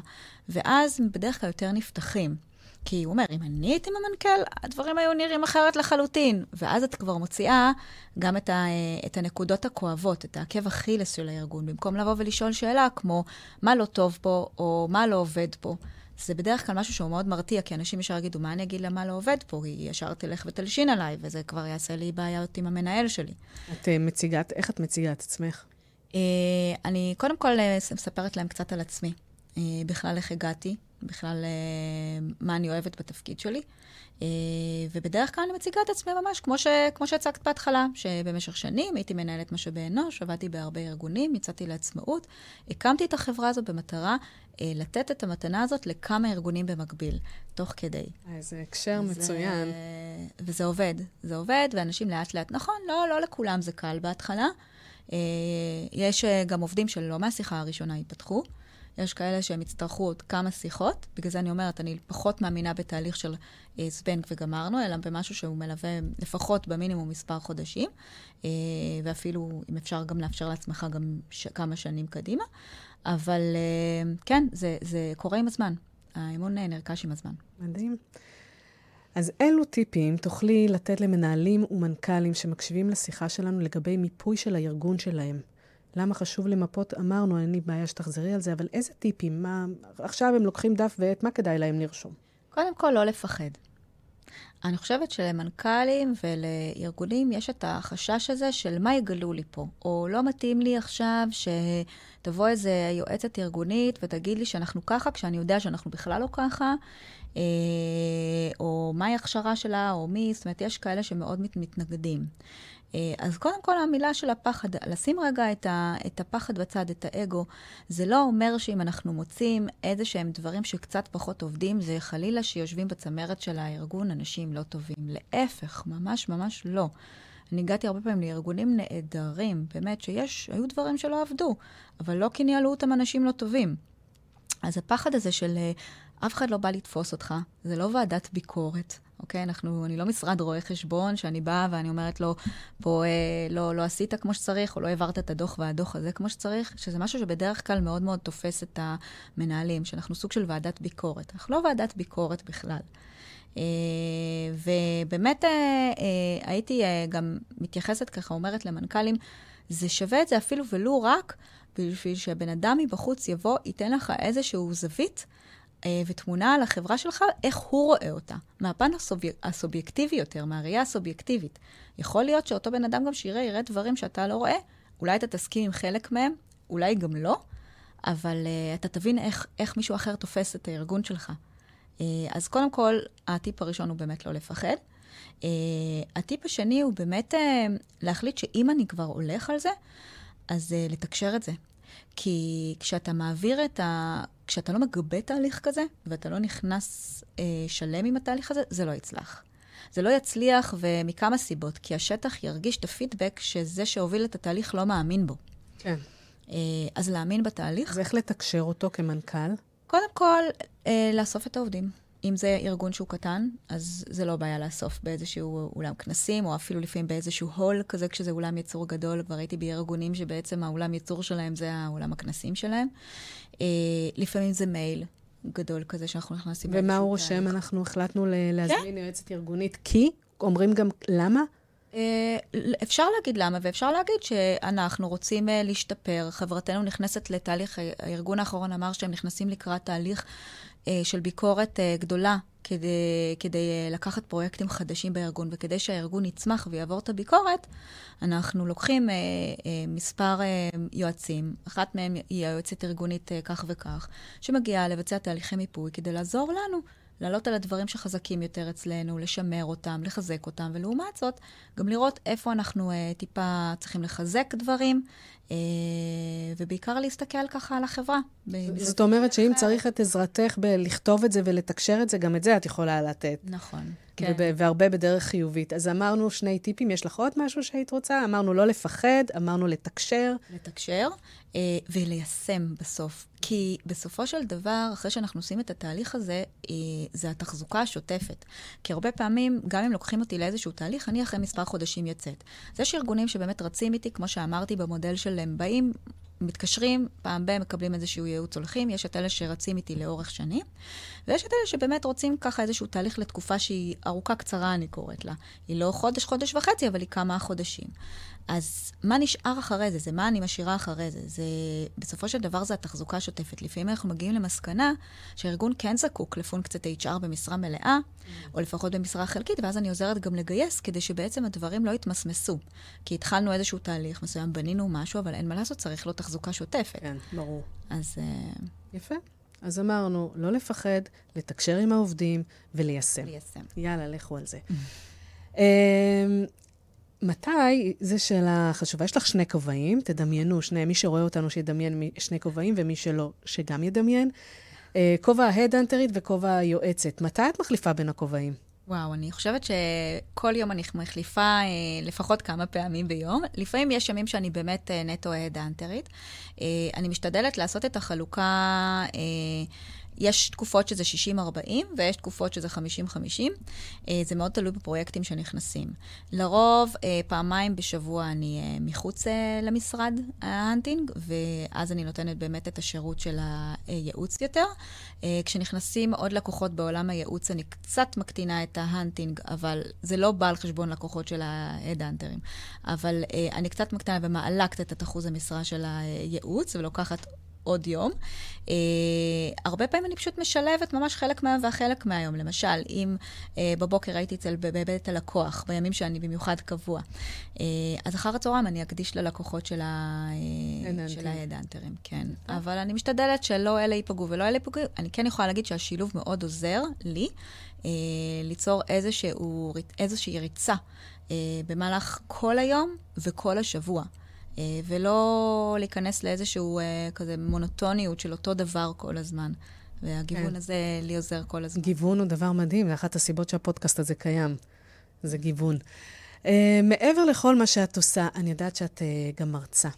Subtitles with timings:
[0.50, 2.51] ואז בדרך כלל יותר נפתחים.
[2.86, 6.46] כי הוא אומר, אם אני הייתי ממנכ"ל, הדברים היו נראים אחרת לחלוטין.
[6.54, 7.72] ואז את כבר מוציאה
[8.20, 8.66] גם את, ה,
[9.06, 13.24] את הנקודות הכואבות, את העקב אכילס של הארגון, במקום לבוא ולשאול שאלה כמו,
[13.62, 15.76] מה לא טוב פה, או מה לא עובד פה.
[16.26, 18.90] זה בדרך כלל משהו שהוא מאוד מרתיע, כי אנשים ישר יגידו, מה אני אגיד לה
[18.90, 19.66] מה לא עובד פה?
[19.66, 23.34] היא ישר תלך ותלשין עליי, וזה כבר יעשה לי בעיות עם המנהל שלי.
[23.72, 25.64] את uh, מציגה, איך את מציגה את עצמך?
[26.12, 26.16] Uh,
[26.86, 29.14] אני קודם כל uh, מספרת להם קצת על עצמי.
[29.56, 33.62] Uh, בכלל איך הגעתי, בכלל אה, מה אני אוהבת בתפקיד שלי.
[34.22, 34.28] אה,
[34.92, 39.14] ובדרך כלל אני מציגה את עצמי ממש כמו, ש, כמו שהצגת בהתחלה, שבמשך שנים הייתי
[39.14, 42.28] מנהלת משאבי אנוש, עבדתי בהרבה ארגונים, יצאתי לעצמאות,
[42.70, 44.18] הקמתי את החברה הזו במטרה
[44.62, 47.20] אה, לתת את המתנה הזאת לכמה ארגונים במקביל,
[47.56, 48.06] תוך כדי.
[48.36, 49.72] איזה הקשר זה, מצוין.
[50.40, 54.48] וזה עובד, זה עובד, ואנשים לאט לאט, נכון, לא, לא לכולם זה קל בהתחלה.
[55.92, 58.44] יש גם עובדים שלא מהשיחה הראשונה ייפתחו.
[58.98, 63.16] יש כאלה שהם יצטרכו עוד כמה שיחות, בגלל זה אני אומרת, אני פחות מאמינה בתהליך
[63.16, 63.36] של
[63.80, 67.90] אה, זבנג וגמרנו, אלא במשהו שהוא מלווה לפחות במינימום מספר חודשים,
[68.46, 68.50] אה,
[69.04, 72.44] ואפילו, אם אפשר, גם לאפשר לעצמך גם ש- כמה שנים קדימה.
[73.06, 75.74] אבל אה, כן, זה, זה קורה עם הזמן.
[76.16, 77.32] האמון נרכש עם הזמן.
[77.60, 77.98] מדהים.
[79.16, 85.40] אז אילו טיפים תוכלי לתת למנהלים ומנכ"לים שמקשיבים לשיחה שלנו לגבי מיפוי של הארגון שלהם?
[85.96, 86.94] למה חשוב למפות?
[86.94, 89.44] אמרנו, אין לי בעיה שתחזרי על זה, אבל איזה טיפים?
[89.44, 89.66] מה,
[90.00, 92.14] עכשיו הם לוקחים דף ועט, מה כדאי להם לרשום?
[92.50, 93.50] קודם כל, לא לפחד.
[94.66, 100.24] אני חושבת שלמנכ"לים ולארגונים יש את החשש הזה של מה יגלו לי פה, או לא
[100.24, 106.22] מתאים לי עכשיו שתבוא איזה יועצת ארגונית ותגיד לי שאנחנו ככה, כשאני יודע שאנחנו בכלל
[106.22, 106.74] לא ככה,
[107.38, 107.42] אה,
[108.60, 112.26] או מהי ההכשרה שלה, או מי, זאת אומרת, יש כאלה שמאוד מתנגדים.
[112.96, 117.06] אה, אז קודם כל המילה של הפחד, לשים רגע את, ה, את הפחד בצד, את
[117.06, 117.46] האגו,
[117.90, 122.88] זה לא אומר שאם אנחנו מוצאים איזה שהם דברים שקצת פחות עובדים, זה חלילה שיושבים
[122.88, 124.96] בצמרת של הארגון אנשים לא טובים.
[125.00, 126.90] להפך, ממש ממש לא.
[127.52, 131.56] אני הגעתי הרבה פעמים לארגונים נהדרים, באמת, שיש, היו דברים שלא עבדו,
[132.00, 133.76] אבל לא כי ניהלו אותם אנשים לא טובים.
[134.62, 135.72] אז הפחד הזה של אה,
[136.26, 138.94] אף אחד לא בא לתפוס אותך, זה לא ועדת ביקורת.
[139.22, 139.44] אוקיי?
[139.44, 142.36] אנחנו, אני לא משרד רואה חשבון שאני באה ואני אומרת לו,
[142.82, 143.10] פה אה,
[143.50, 147.00] לא, לא עשית כמו שצריך, או לא העברת את הדוח והדוח הזה כמו שצריך, שזה
[147.00, 151.32] משהו שבדרך כלל מאוד מאוד תופס את המנהלים, שאנחנו סוג של ועדת ביקורת.
[151.34, 152.80] אנחנו לא ועדת ביקורת בכלל.
[153.58, 153.64] אה,
[154.54, 155.50] ובאמת אה,
[156.00, 159.16] אה, הייתי גם מתייחסת ככה, אומרת למנכ"לים,
[159.70, 161.36] זה שווה את זה אפילו ולו רק
[161.78, 165.26] בשביל שהבן אדם מבחוץ יבוא, ייתן לך איזשהו זווית.
[165.86, 169.30] אה, ותמונה על החברה שלך, איך הוא רואה אותה, מהפן הסובי...
[169.44, 171.60] הסובייקטיבי יותר, מהראייה הסובייקטיבית.
[171.98, 174.58] יכול להיות שאותו בן אדם גם שיראה, יראה דברים שאתה לא רואה,
[175.02, 176.34] אולי אתה תסכים עם חלק מהם,
[176.70, 177.42] אולי גם לא,
[178.08, 181.32] אבל uh, אתה תבין איך, איך מישהו אחר תופס את הארגון שלך.
[181.98, 184.76] Uh, אז קודם כל, הטיפ הראשון הוא באמת לא לפחד.
[185.40, 185.44] Uh,
[186.16, 187.38] הטיפ השני הוא באמת uh,
[188.02, 189.70] להחליט שאם אני כבר הולך על זה,
[190.48, 191.52] אז uh, לתקשר את זה.
[192.16, 194.24] כי כשאתה מעביר את ה...
[194.52, 198.92] כשאתה לא מגבה תהליך כזה, ואתה לא נכנס אה, שלם עם התהליך הזה, זה לא
[198.92, 199.44] יצלח.
[199.94, 201.78] זה לא יצליח, ומכמה סיבות.
[201.78, 205.36] כי השטח ירגיש את הפידבק שזה שהוביל את התהליך לא מאמין בו.
[205.78, 205.96] כן.
[206.50, 206.56] אה,
[206.96, 207.92] אז להאמין בתהליך.
[207.92, 209.54] אז איך לתקשר אותו כמנכ"ל?
[209.88, 210.44] קודם כל,
[210.88, 211.90] אה, לאסוף את העובדים.
[212.24, 216.80] אם זה ארגון שהוא קטן, אז זה לא בעיה לאסוף באיזשהו אולם כנסים, או אפילו
[216.80, 219.24] לפעמים באיזשהו הול כזה, כשזה אולם ייצור גדול.
[219.24, 222.88] כבר הייתי בארגונים שבעצם האולם ייצור שלהם זה האולם הכנסים שלהם.
[223.62, 223.68] אה,
[224.18, 225.04] לפעמים זה מייל
[225.46, 226.72] גדול כזה שאנחנו נכנסים...
[226.74, 227.48] ומה הוא רושם?
[227.48, 228.98] אנחנו החלטנו להזמין כן?
[228.98, 230.12] יועצת ארגונית כי?
[230.42, 231.42] אומרים גם למה?
[231.94, 232.38] אה,
[232.84, 236.28] אפשר להגיד למה, ואפשר להגיד שאנחנו רוצים אה, להשתפר.
[236.32, 240.26] חברתנו נכנסת לתהליך, הארגון האחרון אמר שהם נכנסים לקראת תהליך
[241.04, 247.68] של ביקורת גדולה כדי, כדי לקחת פרויקטים חדשים בארגון, וכדי שהארגון יצמח ויעבור את הביקורת,
[248.22, 254.08] אנחנו לוקחים אה, אה, מספר אה, יועצים, אחת מהם היא היועצת ארגונית אה, כך וכך,
[254.42, 256.82] שמגיעה לבצע תהליכי מיפוי כדי לעזור לנו
[257.22, 261.40] לעלות על הדברים שחזקים יותר אצלנו, לשמר אותם, לחזק אותם, ולעומת זאת,
[261.78, 265.41] גם לראות איפה אנחנו אה, טיפה צריכים לחזק דברים, אה,
[266.58, 268.20] ובעיקר להסתכל ככה על החברה.
[268.76, 272.58] זאת אומרת שאם צריך את עזרתך בלכתוב את זה ולתקשר את זה, גם את זה
[272.58, 273.40] את יכולה לתת.
[273.44, 273.92] נכון.
[274.16, 274.54] כן.
[274.58, 275.74] והרבה בדרך חיובית.
[275.74, 278.26] אז אמרנו שני טיפים, יש לך עוד משהו שהיית רוצה?
[278.26, 280.36] אמרנו לא לפחד, אמרנו לתקשר.
[280.54, 281.08] לתקשר,
[281.56, 283.28] אה, וליישם בסוף.
[283.42, 286.76] כי בסופו של דבר, אחרי שאנחנו עושים את התהליך הזה, אה,
[287.14, 288.46] זה התחזוקה השוטפת.
[288.84, 292.44] כי הרבה פעמים, גם אם לוקחים אותי לאיזשהו תהליך, אני אחרי מספר חודשים יוצאת.
[292.74, 295.94] אז יש ארגונים שבאמת רצים איתי, כמו שאמרתי, במודל של הם באים,
[296.42, 300.66] מתקשרים, פעם ב- מקבלים איזשהו ייעוץ הולכים, יש את אלה שרצים איתי לאורך שנים,
[301.28, 305.34] ויש את אלה שבאמת רוצים ככה איזשהו תהליך לתקופה שהיא ארוכה קצרה, אני קוראת לה.
[305.68, 307.88] היא לא חודש, חודש וחצי, אבל היא כמה חודשים.
[308.48, 310.00] אז מה נשאר אחרי זה?
[310.00, 311.20] זה מה אני משאירה אחרי זה.
[311.26, 311.44] זה
[311.98, 313.62] בסופו של דבר זה התחזוקה השוטפת.
[313.62, 314.92] לפעמים אנחנו מגיעים למסקנה
[315.36, 317.98] שהארגון כן זקוק לפונקציית HR במשרה מלאה.
[318.54, 322.60] או לפחות במשרה חלקית, ואז אני עוזרת גם לגייס כדי שבעצם הדברים לא יתמסמסו.
[323.06, 327.00] כי התחלנו איזשהו תהליך מסוים, בנינו משהו, אבל אין מה לעשות, צריך לו תחזוקה שוטפת.
[327.00, 327.64] כן, ברור.
[327.90, 328.16] אז...
[328.18, 328.62] Uh...
[328.94, 329.16] יפה.
[329.62, 331.02] אז אמרנו, לא לפחד,
[331.36, 332.44] לתקשר עם העובדים
[332.76, 333.26] וליישם.
[333.26, 333.66] ליישם.
[333.78, 334.60] יאללה, לכו על זה.
[335.58, 336.46] אמ,
[337.22, 339.06] מתי, זו שאלה חשובה.
[339.06, 343.84] יש לך שני כובעים, תדמיינו, שני, מי שרואה אותנו שידמיין שני כובעים, ומי שלא, שגם
[343.84, 344.30] ידמיין.
[344.96, 347.22] אה, כובע ההדאנטרית וכובע היועצת.
[347.22, 348.54] מתי את מחליפה בין הכובעים?
[348.88, 351.66] וואו, אני חושבת שכל יום אני מחליפה אה,
[352.02, 353.42] לפחות כמה פעמים ביום.
[353.58, 356.10] לפעמים יש ימים שאני באמת אה, נטו הדאנטרית.
[356.62, 359.06] אה, אני משתדלת לעשות את החלוקה...
[360.22, 361.04] יש תקופות שזה
[361.68, 362.72] 60-40 ויש תקופות שזה 50-50.
[364.10, 365.88] אה, זה מאוד תלוי בפרויקטים שנכנסים.
[366.32, 369.28] לרוב, אה, פעמיים בשבוע אני אה, מחוץ
[369.64, 373.38] למשרד ה hunting, ואז אני נותנת באמת את השירות של
[373.88, 374.66] הייעוץ יותר.
[375.46, 380.50] כשנכנסים עוד לקוחות בעולם הייעוץ, אני קצת מקטינה את ה hunting, אבל זה לא בא
[380.50, 382.40] על חשבון לקוחות של ה headhunting.
[382.86, 387.26] אבל אני קצת מקטינה ומעלה קצת את אחוז המשרה של הייעוץ, ולוקחת
[387.64, 388.12] עוד יום.
[388.66, 388.72] Uh,
[389.66, 392.36] הרבה פעמים אני פשוט משלבת ממש חלק מהיום והחלק מהיום.
[392.36, 393.16] למשל, אם
[393.56, 397.02] uh, בבוקר הייתי אצל בבית הלקוח, בימים שאני במיוחד קבוע,
[397.56, 397.60] uh,
[398.06, 401.08] אז אחר הצהריים אני אקדיש ללקוחות של ההדאנטרים.
[402.04, 402.28] כן.
[402.50, 404.84] אבל אני משתדלת שלא אלה ייפגעו ולא אלה ייפגעו.
[405.00, 407.28] אני כן יכולה להגיד שהשילוב מאוד עוזר לי
[407.80, 407.84] uh,
[408.44, 410.76] ליצור איזשהו, איזושהי ריצה
[411.28, 411.32] uh,
[411.68, 414.04] במהלך כל היום וכל השבוע.
[414.58, 419.52] אה, ולא להיכנס לאיזשהו אה, כזה מונוטוניות של אותו דבר כל הזמן.
[420.04, 420.56] והגיוון כן.
[420.56, 421.82] הזה לי עוזר כל הזמן.
[421.82, 424.56] גיוון הוא דבר מדהים, זה אחת הסיבות שהפודקאסט הזה קיים.
[425.24, 425.78] זה גיוון.
[426.44, 426.48] Uh,
[426.84, 429.90] מעבר לכל מה שאת עושה, אני יודעת שאת uh, גם מרצה.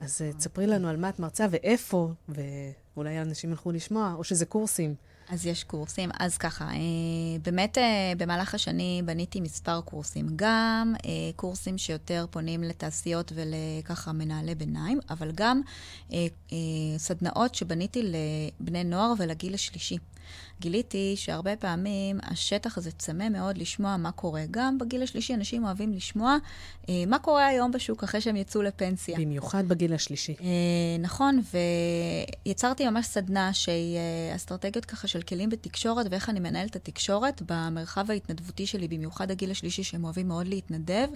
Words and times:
אז 0.00 0.20
uh, 0.20 0.36
תספרי 0.36 0.66
לנו 0.66 0.88
על 0.88 0.96
מה 0.96 1.08
את 1.08 1.18
מרצה 1.18 1.46
ואיפה, 1.50 2.12
ואולי 2.28 3.22
אנשים 3.22 3.50
ילכו 3.50 3.72
לשמוע, 3.72 4.14
או 4.18 4.24
שזה 4.24 4.46
קורסים. 4.46 4.94
אז 5.30 5.46
יש 5.46 5.64
קורסים. 5.64 6.10
אז 6.20 6.38
ככה, 6.38 6.64
אה, 6.64 7.38
באמת 7.42 7.78
אה, 7.78 8.12
במהלך 8.16 8.54
השני 8.54 9.02
בניתי 9.04 9.40
מספר 9.40 9.80
קורסים. 9.80 10.26
גם 10.36 10.94
אה, 11.04 11.10
קורסים 11.36 11.78
שיותר 11.78 12.26
פונים 12.30 12.62
לתעשיות 12.62 13.32
ולככה 13.34 14.12
מנהלי 14.12 14.54
ביניים, 14.54 14.98
אבל 15.10 15.30
גם 15.34 15.60
סדנאות 16.98 17.54
שבניתי 17.54 18.02
לבני 18.60 18.84
נוער 18.84 19.12
ולגיל 19.18 19.54
השלישי. 19.54 19.98
גיליתי 20.60 21.14
שהרבה 21.16 21.56
פעמים 21.56 22.18
השטח 22.22 22.78
הזה 22.78 22.90
צמא 22.90 23.28
מאוד 23.28 23.58
לשמוע 23.58 23.96
מה 23.96 24.12
קורה. 24.12 24.42
גם 24.50 24.78
בגיל 24.78 25.02
השלישי 25.02 25.34
אנשים 25.34 25.64
אוהבים 25.64 25.92
לשמוע 25.92 26.36
אה, 26.88 26.94
מה 27.06 27.18
קורה 27.18 27.46
היום 27.46 27.70
בשוק 27.70 28.04
אחרי 28.04 28.20
שהם 28.20 28.36
יצאו 28.36 28.62
לפנסיה. 28.62 29.18
במיוחד 29.18 29.68
בגיל 29.68 29.94
השלישי. 29.94 30.34
אה, 30.40 30.46
נכון, 30.98 31.40
ויצרתי 32.46 32.88
ממש 32.88 33.06
סדנה 33.06 33.52
שהיא 33.52 33.96
אה, 33.96 34.36
אסטרטגיות 34.36 34.84
ככה 34.84 35.08
של 35.08 35.22
כלים 35.22 35.50
בתקשורת 35.50 36.06
ואיך 36.10 36.28
אני 36.28 36.40
מנהלת 36.40 36.70
את 36.70 36.76
התקשורת 36.76 37.42
במרחב 37.46 38.10
ההתנדבותי 38.10 38.66
שלי, 38.66 38.88
במיוחד 38.88 39.30
הגיל 39.30 39.50
השלישי, 39.50 39.82
שהם 39.82 40.04
אוהבים 40.04 40.28
מאוד 40.28 40.46
להתנדב. 40.46 41.08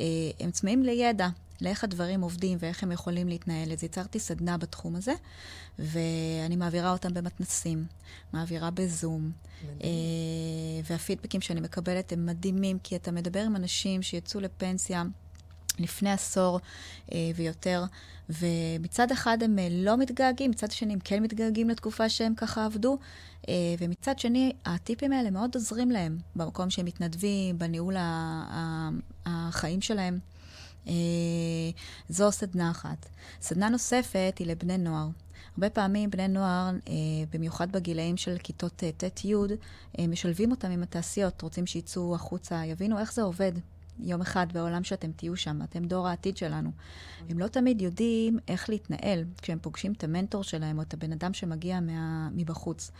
אה, 0.00 0.06
הם 0.40 0.50
צמאים 0.50 0.82
לידע, 0.82 1.28
לאיך 1.60 1.84
הדברים 1.84 2.20
עובדים 2.20 2.58
ואיך 2.60 2.82
הם 2.82 2.92
יכולים 2.92 3.28
להתנהל. 3.28 3.72
אז 3.72 3.84
יצרתי 3.84 4.18
סדנה 4.18 4.56
בתחום 4.58 4.96
הזה, 4.96 5.12
ואני 5.78 6.56
מעבירה 6.56 6.92
אותם 6.92 7.14
במתנסים, 7.14 7.84
מעבירה 8.32 8.70
בזום. 8.70 9.30
אה, 9.82 9.88
והפידבקים 10.90 11.40
שאני 11.40 11.60
מקבלת 11.60 12.12
הם 12.12 12.26
מדהימים, 12.26 12.78
כי 12.78 12.96
אתה 12.96 13.12
מדבר 13.12 13.40
עם 13.40 13.56
אנשים 13.56 14.02
שיצאו 14.02 14.40
לפנסיה. 14.40 15.02
לפני 15.80 16.10
עשור 16.10 16.60
אה, 17.12 17.30
ויותר, 17.36 17.84
ומצד 18.28 19.12
אחד 19.12 19.42
הם 19.42 19.58
אה, 19.58 19.68
לא 19.70 19.96
מתגעגעים, 19.96 20.50
מצד 20.50 20.70
שני 20.70 20.92
הם 20.92 20.98
כן 21.04 21.22
מתגעגעים 21.22 21.70
לתקופה 21.70 22.08
שהם 22.08 22.34
ככה 22.34 22.64
עבדו, 22.64 22.98
אה, 23.48 23.54
ומצד 23.78 24.18
שני 24.18 24.52
הטיפים 24.64 25.12
האלה 25.12 25.30
מאוד 25.30 25.54
עוזרים 25.54 25.90
להם 25.90 26.18
במקום 26.36 26.70
שהם 26.70 26.86
מתנדבים, 26.86 27.58
בניהול 27.58 27.96
החיים 29.26 29.80
שלהם. 29.80 30.18
אה, 30.88 30.92
זו 32.08 32.32
סדנה 32.32 32.70
אחת. 32.70 33.08
סדנה 33.40 33.68
נוספת 33.68 34.34
היא 34.38 34.46
לבני 34.46 34.78
נוער. 34.78 35.08
הרבה 35.54 35.70
פעמים 35.70 36.10
בני 36.10 36.28
נוער, 36.28 36.70
אה, 36.88 36.92
במיוחד 37.32 37.72
בגילאים 37.72 38.16
של 38.16 38.36
כיתות 38.42 38.84
אה, 38.84 38.90
ט'-י', 38.92 39.34
משלבים 40.08 40.50
אותם 40.50 40.70
עם 40.70 40.82
התעשיות, 40.82 41.42
רוצים 41.42 41.66
שיצאו 41.66 42.14
החוצה, 42.14 42.66
יבינו 42.66 42.98
איך 42.98 43.12
זה 43.12 43.22
עובד. 43.22 43.52
יום 44.02 44.20
אחד 44.20 44.46
בעולם 44.52 44.84
שאתם 44.84 45.12
תהיו 45.12 45.36
שם, 45.36 45.62
אתם 45.62 45.84
דור 45.84 46.08
העתיד 46.08 46.36
שלנו. 46.36 46.70
הם 47.28 47.38
לא 47.38 47.46
תמיד 47.46 47.82
יודעים 47.82 48.38
איך 48.48 48.70
להתנהל 48.70 49.24
כשהם 49.42 49.58
פוגשים 49.62 49.92
את 49.92 50.04
המנטור 50.04 50.44
שלהם 50.44 50.78
או 50.78 50.82
את 50.82 50.94
הבן 50.94 51.12
אדם 51.12 51.34
שמגיע 51.34 51.80
מה, 51.80 52.28
מבחוץ. 52.32 52.90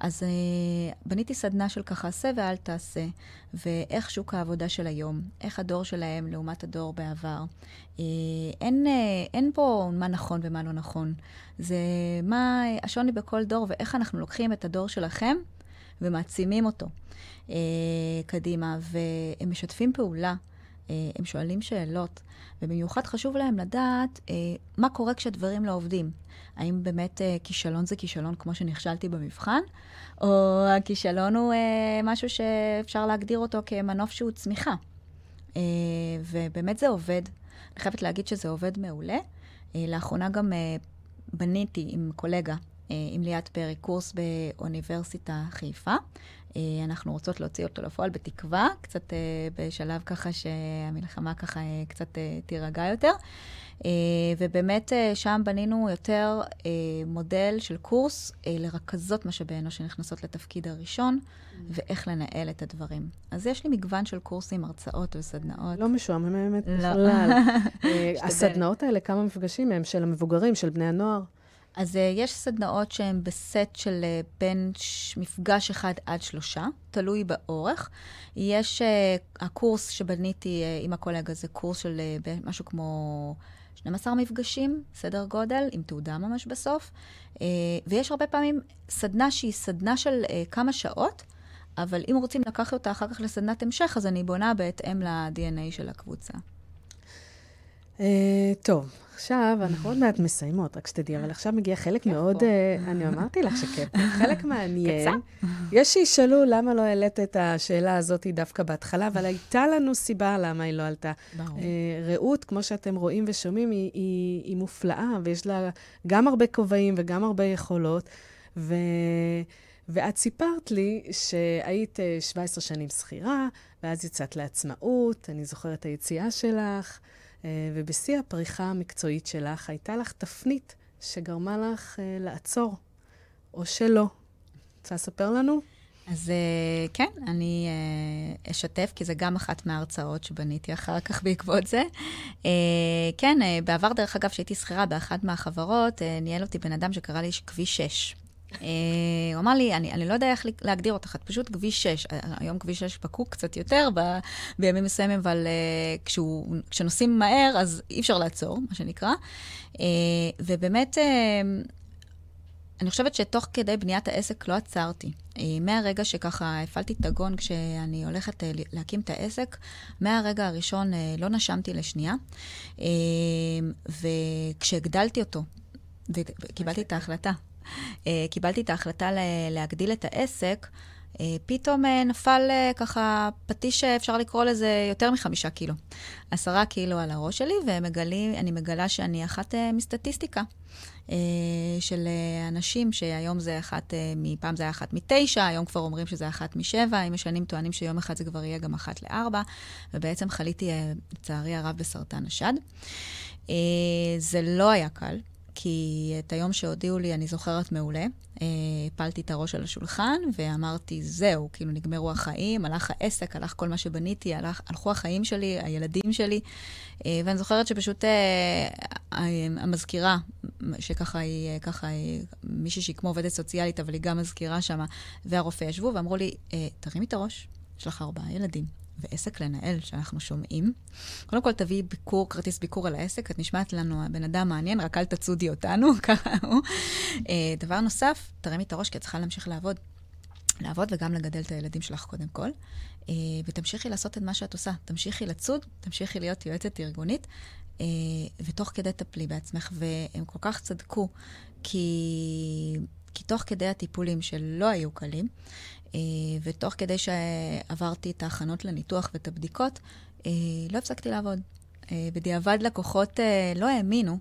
אז 0.00 0.22
uh, 0.22 0.96
בניתי 1.06 1.34
סדנה 1.34 1.68
של 1.68 1.82
ככה 1.82 2.08
עשה 2.08 2.30
ואל 2.36 2.56
תעשה, 2.56 3.06
ואיך 3.54 4.10
שוק 4.10 4.34
העבודה 4.34 4.68
של 4.68 4.86
היום, 4.86 5.20
איך 5.40 5.58
הדור 5.58 5.84
שלהם 5.84 6.26
לעומת 6.26 6.64
הדור 6.64 6.92
בעבר. 6.92 7.44
Uh, 7.96 8.00
אין, 8.60 8.86
uh, 8.86 9.30
אין 9.34 9.50
פה 9.54 9.90
מה 9.92 10.08
נכון 10.08 10.40
ומה 10.42 10.62
לא 10.62 10.72
נכון. 10.72 11.14
זה 11.58 11.76
מה 12.22 12.62
השוני 12.82 13.12
בכל 13.12 13.44
דור 13.44 13.66
ואיך 13.68 13.94
אנחנו 13.94 14.18
לוקחים 14.18 14.52
את 14.52 14.64
הדור 14.64 14.88
שלכם 14.88 15.36
ומעצימים 16.00 16.66
אותו. 16.66 16.86
uh, 17.48 17.52
קדימה, 18.26 18.78
והם 18.80 19.50
משתפים 19.50 19.92
פעולה. 19.92 20.34
uh, 20.86 20.90
הם 21.18 21.24
שואלים 21.24 21.62
שאלות, 21.62 22.20
ובמיוחד 22.62 23.06
חשוב 23.06 23.36
להם 23.36 23.58
לדעת 23.58 24.20
uh, 24.26 24.30
מה 24.76 24.88
קורה 24.88 25.14
כשדברים 25.14 25.64
לא 25.64 25.72
עובדים. 25.72 26.10
האם 26.56 26.82
באמת 26.82 27.20
uh, 27.20 27.44
כישלון 27.44 27.86
זה 27.86 27.96
כישלון 27.96 28.34
כמו 28.38 28.54
שנכשלתי 28.54 29.08
במבחן, 29.08 29.60
או 30.20 30.62
הכישלון 30.66 31.36
הוא 31.36 31.52
uh, 31.52 31.56
משהו 32.04 32.28
שאפשר 32.28 33.06
להגדיר 33.06 33.38
אותו 33.38 33.58
כמנוף 33.66 34.10
שהוא 34.10 34.30
צמיחה. 34.30 34.74
Uh, 35.54 35.56
ובאמת 36.22 36.78
זה 36.78 36.88
עובד. 36.88 37.22
אני 37.72 37.82
חייבת 37.82 38.02
להגיד 38.02 38.26
שזה 38.26 38.48
עובד 38.48 38.78
מעולה. 38.78 39.18
Uh, 39.18 39.76
לאחרונה 39.88 40.28
גם 40.28 40.52
uh, 40.52 40.82
בניתי 41.32 41.86
עם 41.88 42.10
קולגה, 42.16 42.54
עם 42.88 43.22
ליאת 43.22 43.48
פרי, 43.48 43.74
קורס 43.80 44.12
באוניברסיטה 44.12 45.42
חיפה. 45.50 45.94
Uh, 46.50 46.58
אנחנו 46.84 47.12
רוצות 47.12 47.40
להוציא 47.40 47.64
אותו 47.64 47.82
לפועל 47.82 48.10
בתקווה, 48.10 48.68
קצת 48.80 49.10
uh, 49.10 49.14
בשלב 49.60 50.02
ככה 50.06 50.30
שהמלחמה 50.32 51.34
ככה 51.34 51.60
קצת 51.88 52.18
תירגע 52.46 52.84
יותר. 52.84 53.12
אה, 53.84 53.90
ובאמת 54.38 54.92
אה, 54.92 55.14
שם 55.14 55.42
בנינו 55.44 55.90
יותר 55.90 56.40
אה, 56.66 56.70
מודל 57.06 57.56
של 57.58 57.76
קורס 57.76 58.32
לרכזות 58.46 59.26
משאבי 59.26 59.54
אנוש 59.54 59.76
שנכנסות 59.76 60.24
לתפקיד 60.24 60.68
הראשון. 60.68 61.18
ואיך 61.70 62.08
לנהל 62.08 62.50
את 62.50 62.62
הדברים. 62.62 63.08
אז 63.30 63.46
יש 63.46 63.64
לי 63.64 63.70
מגוון 63.70 64.06
של 64.06 64.18
קורסים, 64.18 64.64
הרצאות 64.64 65.16
וסדנאות. 65.16 65.78
לא 65.78 65.88
משועממת 65.88 66.66
לא. 66.66 66.76
בכלל. 66.76 67.30
הסדנאות 68.26 68.82
האלה, 68.82 69.00
כמה 69.00 69.24
מפגשים 69.24 69.72
הם 69.72 69.84
של 69.84 70.02
המבוגרים, 70.02 70.54
של 70.54 70.70
בני 70.70 70.84
הנוער? 70.84 71.22
אז 71.76 71.96
uh, 71.96 71.98
יש 71.98 72.32
סדנאות 72.32 72.92
שהן 72.92 73.24
בסט 73.24 73.74
של 73.74 74.04
uh, 74.04 74.26
בין. 74.40 74.72
מפגש 75.16 75.70
אחד 75.70 75.94
עד 76.06 76.22
שלושה, 76.22 76.66
תלוי 76.90 77.24
באורך. 77.24 77.90
יש 78.36 78.82
uh, 78.82 79.44
הקורס 79.44 79.88
שבניתי 79.88 80.62
עם 80.82 80.92
הקולגה, 80.92 81.34
זה 81.34 81.48
קורס 81.48 81.78
של 81.78 82.00
משהו 82.44 82.64
כמו 82.64 83.34
12 83.74 84.14
מפגשים, 84.14 84.82
סדר 84.94 85.24
גודל, 85.24 85.68
עם 85.72 85.82
תעודה 85.82 86.18
ממש 86.18 86.46
בסוף. 86.46 86.90
אה, 87.42 87.46
ויש 87.86 88.10
הרבה 88.10 88.26
פעמים 88.26 88.60
סדנה 88.88 89.30
שהיא 89.30 89.52
סדנה 89.52 89.96
של 89.96 90.22
אה, 90.30 90.42
כמה 90.50 90.72
שעות, 90.72 91.22
אבל 91.78 92.02
אם 92.10 92.16
רוצים 92.16 92.42
לקחת 92.46 92.72
אותה 92.72 92.90
אחר 92.90 93.08
כך 93.08 93.20
לסדנת 93.20 93.62
המשך, 93.62 93.94
אז 93.96 94.06
אני 94.06 94.24
בונה 94.24 94.54
בהתאם 94.54 95.02
ל-DNA 95.02 95.70
של 95.72 95.88
הקבוצה. 95.88 96.32
אה, 98.00 98.52
טוב, 98.62 98.90
עכשיו, 99.16 99.58
אנחנו 99.60 99.88
עוד 99.88 99.98
מעט 99.98 100.18
מסיימות, 100.18 100.76
רק 100.76 100.86
שתדעי, 100.86 101.16
אבל 101.16 101.30
עכשיו 101.30 101.52
מגיע 101.52 101.76
חלק 101.76 102.06
מאוד, 102.06 102.36
uh, 102.36 102.44
אני 102.88 103.08
אמרתי 103.08 103.42
לך 103.42 103.56
שכיף, 103.56 103.88
חלק 104.18 104.44
מעניין. 104.44 105.20
יש 105.72 105.92
שישאלו 105.92 106.44
למה 106.44 106.74
לא 106.74 106.82
העלית 106.82 107.20
את 107.20 107.36
השאלה 107.40 107.96
הזאת 107.96 108.26
דווקא 108.26 108.62
בהתחלה, 108.62 109.06
אבל 109.06 109.24
הייתה 109.24 109.66
לנו 109.66 109.94
סיבה 109.94 110.38
למה 110.38 110.64
היא 110.64 110.72
לא 110.72 110.82
עלתה. 110.82 111.12
Uh, 111.36 111.40
רעות, 112.06 112.44
כמו 112.44 112.62
שאתם 112.62 112.96
רואים 112.96 113.24
ושומעים, 113.28 113.70
היא, 113.70 113.90
היא, 113.94 114.42
היא 114.44 114.56
מופלאה, 114.56 115.10
ויש 115.24 115.46
לה 115.46 115.70
גם 116.06 116.28
הרבה 116.28 116.46
כובעים 116.46 116.94
וגם 116.98 117.24
הרבה 117.24 117.44
יכולות. 117.44 118.08
ו... 118.56 118.74
ואת 119.88 120.16
סיפרת 120.16 120.70
לי 120.70 121.02
שהיית 121.10 121.98
17 122.20 122.60
שנים 122.60 122.88
שכירה, 122.88 123.48
ואז 123.82 124.04
יצאת 124.04 124.36
לעצמאות, 124.36 125.30
אני 125.30 125.44
זוכרת 125.44 125.84
היציאה 125.84 126.30
שלך. 126.30 126.98
אה, 127.46 127.70
ובשיא 127.74 128.18
הפריחה 128.18 128.64
המקצועית 128.64 129.26
שלך 129.26 129.70
הייתה 129.70 129.96
לך 129.96 130.12
תפנית 130.12 130.74
שגרמה 131.00 131.58
לך 131.58 131.96
אה, 131.98 132.16
לעצור, 132.20 132.76
או 133.54 133.66
שלא. 133.66 134.06
רוצה 134.78 134.94
לספר 134.94 135.30
לנו? 135.30 135.60
אז 136.12 136.30
אה, 136.30 136.86
כן, 136.94 137.10
אני 137.26 137.68
אשתף, 138.50 138.92
כי 138.94 139.04
זה 139.04 139.14
גם 139.14 139.36
אחת 139.36 139.66
מההרצאות 139.66 140.24
שבניתי 140.24 140.72
אחר 140.72 141.00
כך 141.00 141.22
בעקבות 141.22 141.66
זה. 141.66 141.82
כן, 143.18 143.38
בעבר, 143.64 143.92
דרך 143.92 144.16
אגב, 144.16 144.30
כשהייתי 144.30 144.54
שכירה 144.54 144.86
באחת 144.86 145.24
מהחברות, 145.24 146.02
ניהל 146.22 146.42
אותי 146.42 146.58
בן 146.58 146.72
אדם 146.72 146.92
שקרא 146.92 147.20
לי 147.20 147.30
כביש 147.46 147.76
6. 147.76 148.14
אה, 148.52 148.68
הוא 149.34 149.40
אמר 149.40 149.54
לי, 149.54 149.74
אני, 149.74 149.92
אני 149.92 150.08
לא 150.08 150.14
יודע 150.14 150.30
איך 150.30 150.46
להגדיר 150.62 150.92
אותך, 150.92 151.16
את 151.16 151.24
פשוט 151.24 151.48
כביש 151.52 151.82
6. 151.82 152.06
אה, 152.06 152.18
היום 152.40 152.58
כביש 152.58 152.78
6 152.78 152.96
פקוק 152.96 153.28
קצת 153.28 153.56
יותר 153.56 153.88
ב, 153.94 154.00
בימים 154.58 154.84
מסוימים, 154.84 155.18
אבל 155.18 155.46
uh, 155.46 156.04
כשהוא, 156.04 156.56
כשנוסעים 156.70 157.18
מהר, 157.18 157.54
אז 157.58 157.82
אי 157.90 158.00
אפשר 158.00 158.18
לעצור, 158.18 158.58
מה 158.68 158.74
שנקרא. 158.74 159.12
Uh, 159.72 159.78
ובאמת, 160.40 160.98
uh, 160.98 161.70
אני 162.80 162.90
חושבת 162.90 163.14
שתוך 163.14 163.46
כדי 163.52 163.76
בניית 163.76 164.08
העסק 164.08 164.48
לא 164.48 164.54
עצרתי. 164.54 165.12
מהרגע 165.60 166.04
שככה 166.04 166.62
הפעלתי 166.62 166.94
את 167.00 167.06
הגון 167.06 167.36
כשאני 167.36 168.04
הולכת 168.04 168.42
להקים 168.72 169.00
את 169.00 169.10
העסק, 169.10 169.56
מהרגע 170.00 170.46
הראשון 170.46 170.90
לא 171.18 171.28
נשמתי 171.28 171.72
לשנייה. 171.74 172.14
וכשהגדלתי 173.88 175.20
אותו, 175.20 175.44
וקיבלתי 176.08 176.80
את 176.80 176.92
ההחלטה 176.92 177.32
קיבלתי 178.30 178.60
את 178.60 178.70
ההחלטה 178.70 179.10
להגדיל 179.50 179.92
את 179.92 180.04
העסק, 180.04 180.66
אה, 181.20 181.36
פתאום 181.46 181.84
אה, 181.84 182.04
נפל 182.04 182.50
ככה 182.76 183.28
פטיש 183.46 183.80
שאפשר 183.80 184.18
לקרוא 184.18 184.44
לזה 184.44 184.86
יותר 184.88 185.10
מחמישה 185.10 185.50
קילו. 185.50 185.74
עשרה 186.30 186.66
קילו 186.66 186.98
על 186.98 187.10
הראש 187.10 187.38
שלי, 187.38 187.54
ואני 187.66 188.50
מגלה 188.50 188.88
שאני 188.88 189.24
אחת 189.24 189.54
מסטטיסטיקה. 189.72 190.42
של 191.80 192.08
אנשים 192.48 192.92
שהיום 192.92 193.40
זה 193.40 193.58
אחת, 193.58 193.94
מפעם 194.16 194.56
זה 194.56 194.62
היה 194.62 194.70
אחת 194.70 194.92
מתשע, 194.92 195.46
היום 195.46 195.64
כבר 195.64 195.80
אומרים 195.80 196.06
שזה 196.06 196.28
אחת 196.28 196.56
משבע, 196.56 196.98
עם 196.98 197.14
השנים 197.14 197.44
טוענים 197.44 197.72
שיום 197.72 197.98
אחד 197.98 198.16
זה 198.16 198.24
כבר 198.24 198.44
יהיה 198.44 198.58
גם 198.58 198.74
אחת 198.74 199.02
לארבע, 199.02 199.42
ובעצם 199.94 200.30
חליתי, 200.30 200.70
לצערי 201.12 201.54
הרב, 201.54 201.76
בסרטן 201.76 202.26
השד. 202.26 202.52
זה 204.18 204.42
לא 204.42 204.70
היה 204.70 204.88
קל. 204.88 205.18
כי 205.58 206.14
את 206.18 206.32
היום 206.32 206.52
שהודיעו 206.52 206.98
לי 206.98 207.14
אני 207.14 207.26
זוכרת 207.26 207.72
מעולה. 207.72 208.06
אה, 208.42 208.46
הפלתי 208.86 209.20
את 209.20 209.30
הראש 209.30 209.54
על 209.54 209.62
השולחן 209.62 210.20
ואמרתי, 210.38 211.02
זהו, 211.02 211.48
כאילו 211.52 211.72
נגמרו 211.72 212.10
החיים, 212.10 212.64
הלך 212.64 212.90
העסק, 212.90 213.36
הלך 213.36 213.54
כל 213.56 213.68
מה 213.68 213.76
שבניתי, 213.76 214.34
הלך, 214.34 214.60
הלכו 214.68 214.90
החיים 214.90 215.24
שלי, 215.24 215.58
הילדים 215.62 216.12
שלי. 216.12 216.40
אה, 217.06 217.20
ואני 217.24 217.38
זוכרת 217.38 217.66
שפשוט 217.66 218.04
אה, 218.04 218.68
המזכירה, 219.56 220.18
שככה 220.78 221.18
היא, 221.18 221.58
ככה 221.58 221.86
היא, 221.86 222.22
מישהי 222.44 222.82
שהיא 222.82 222.96
כמו 222.96 223.10
עובדת 223.10 223.28
סוציאלית, 223.28 223.80
אבל 223.80 223.92
היא 223.92 224.00
גם 224.00 224.18
מזכירה 224.18 224.62
שם, 224.62 224.80
והרופא 225.24 225.64
ישבו 225.64 225.92
ואמרו 225.94 226.16
לי, 226.16 226.30
תרימי 226.80 227.06
את 227.06 227.12
הראש, 227.12 227.48
יש 227.80 227.86
לך 227.86 228.02
ארבעה 228.02 228.32
ילדים. 228.32 228.85
ועסק 228.98 229.40
לנהל 229.40 229.80
שאנחנו 229.80 230.20
שומעים. 230.20 230.72
קודם 231.26 231.42
כל 231.42 231.52
תביאי 231.52 231.82
ביקור, 231.82 232.28
כרטיס 232.28 232.58
ביקור 232.58 232.86
על 232.86 232.94
העסק, 232.94 233.30
את 233.30 233.38
נשמעת 233.38 233.72
לנו 233.72 234.04
הבן 234.04 234.24
אדם 234.24 234.48
מעניין, 234.48 234.80
רק 234.80 234.96
אל 234.96 235.04
תצודי 235.04 235.50
אותנו, 235.50 235.88
ככה 236.02 236.30
הוא. 236.42 236.62
אה, 237.28 237.54
דבר 237.58 237.80
נוסף, 237.80 238.32
תרימי 238.40 238.64
את 238.64 238.72
הראש, 238.72 238.90
כי 238.90 238.98
את 238.98 239.02
צריכה 239.02 239.18
להמשיך 239.18 239.48
לעבוד. 239.48 239.76
לעבוד 240.60 240.88
וגם 240.92 241.14
לגדל 241.14 241.40
את 241.40 241.52
הילדים 241.52 241.82
שלך 241.82 242.04
קודם 242.04 242.28
כל. 242.32 242.48
אה, 243.08 243.14
ותמשיכי 243.44 243.88
לעשות 243.88 244.18
את 244.18 244.22
מה 244.22 244.34
שאת 244.34 244.52
עושה. 244.52 244.72
תמשיכי 244.84 245.26
לצוד, 245.26 245.66
תמשיכי 245.80 246.20
להיות 246.20 246.46
יועצת 246.46 246.80
ארגונית, 246.80 247.26
אה, 247.80 247.86
ותוך 248.40 248.70
כדי 248.74 248.92
טפלי 248.92 249.26
בעצמך. 249.26 249.70
והם 249.72 250.24
כל 250.24 250.38
כך 250.42 250.60
צדקו, 250.60 251.08
כי, 251.62 252.76
כי 253.14 253.24
תוך 253.24 253.42
כדי 253.46 253.66
הטיפולים 253.66 254.22
שלא 254.22 254.66
היו 254.66 254.90
קלים, 254.90 255.28
ותוך 256.42 256.74
כדי 256.78 256.96
שעברתי 256.98 258.10
את 258.10 258.22
ההכנות 258.22 258.64
לניתוח 258.64 259.10
ואת 259.14 259.28
הבדיקות, 259.28 259.80
אה, 260.26 260.30
לא 260.70 260.78
הפסקתי 260.78 261.10
לעבוד. 261.10 261.40
אה, 261.92 262.08
בדיעבד 262.12 262.58
לקוחות 262.60 263.20
לא 263.56 263.70
האמינו 263.70 264.18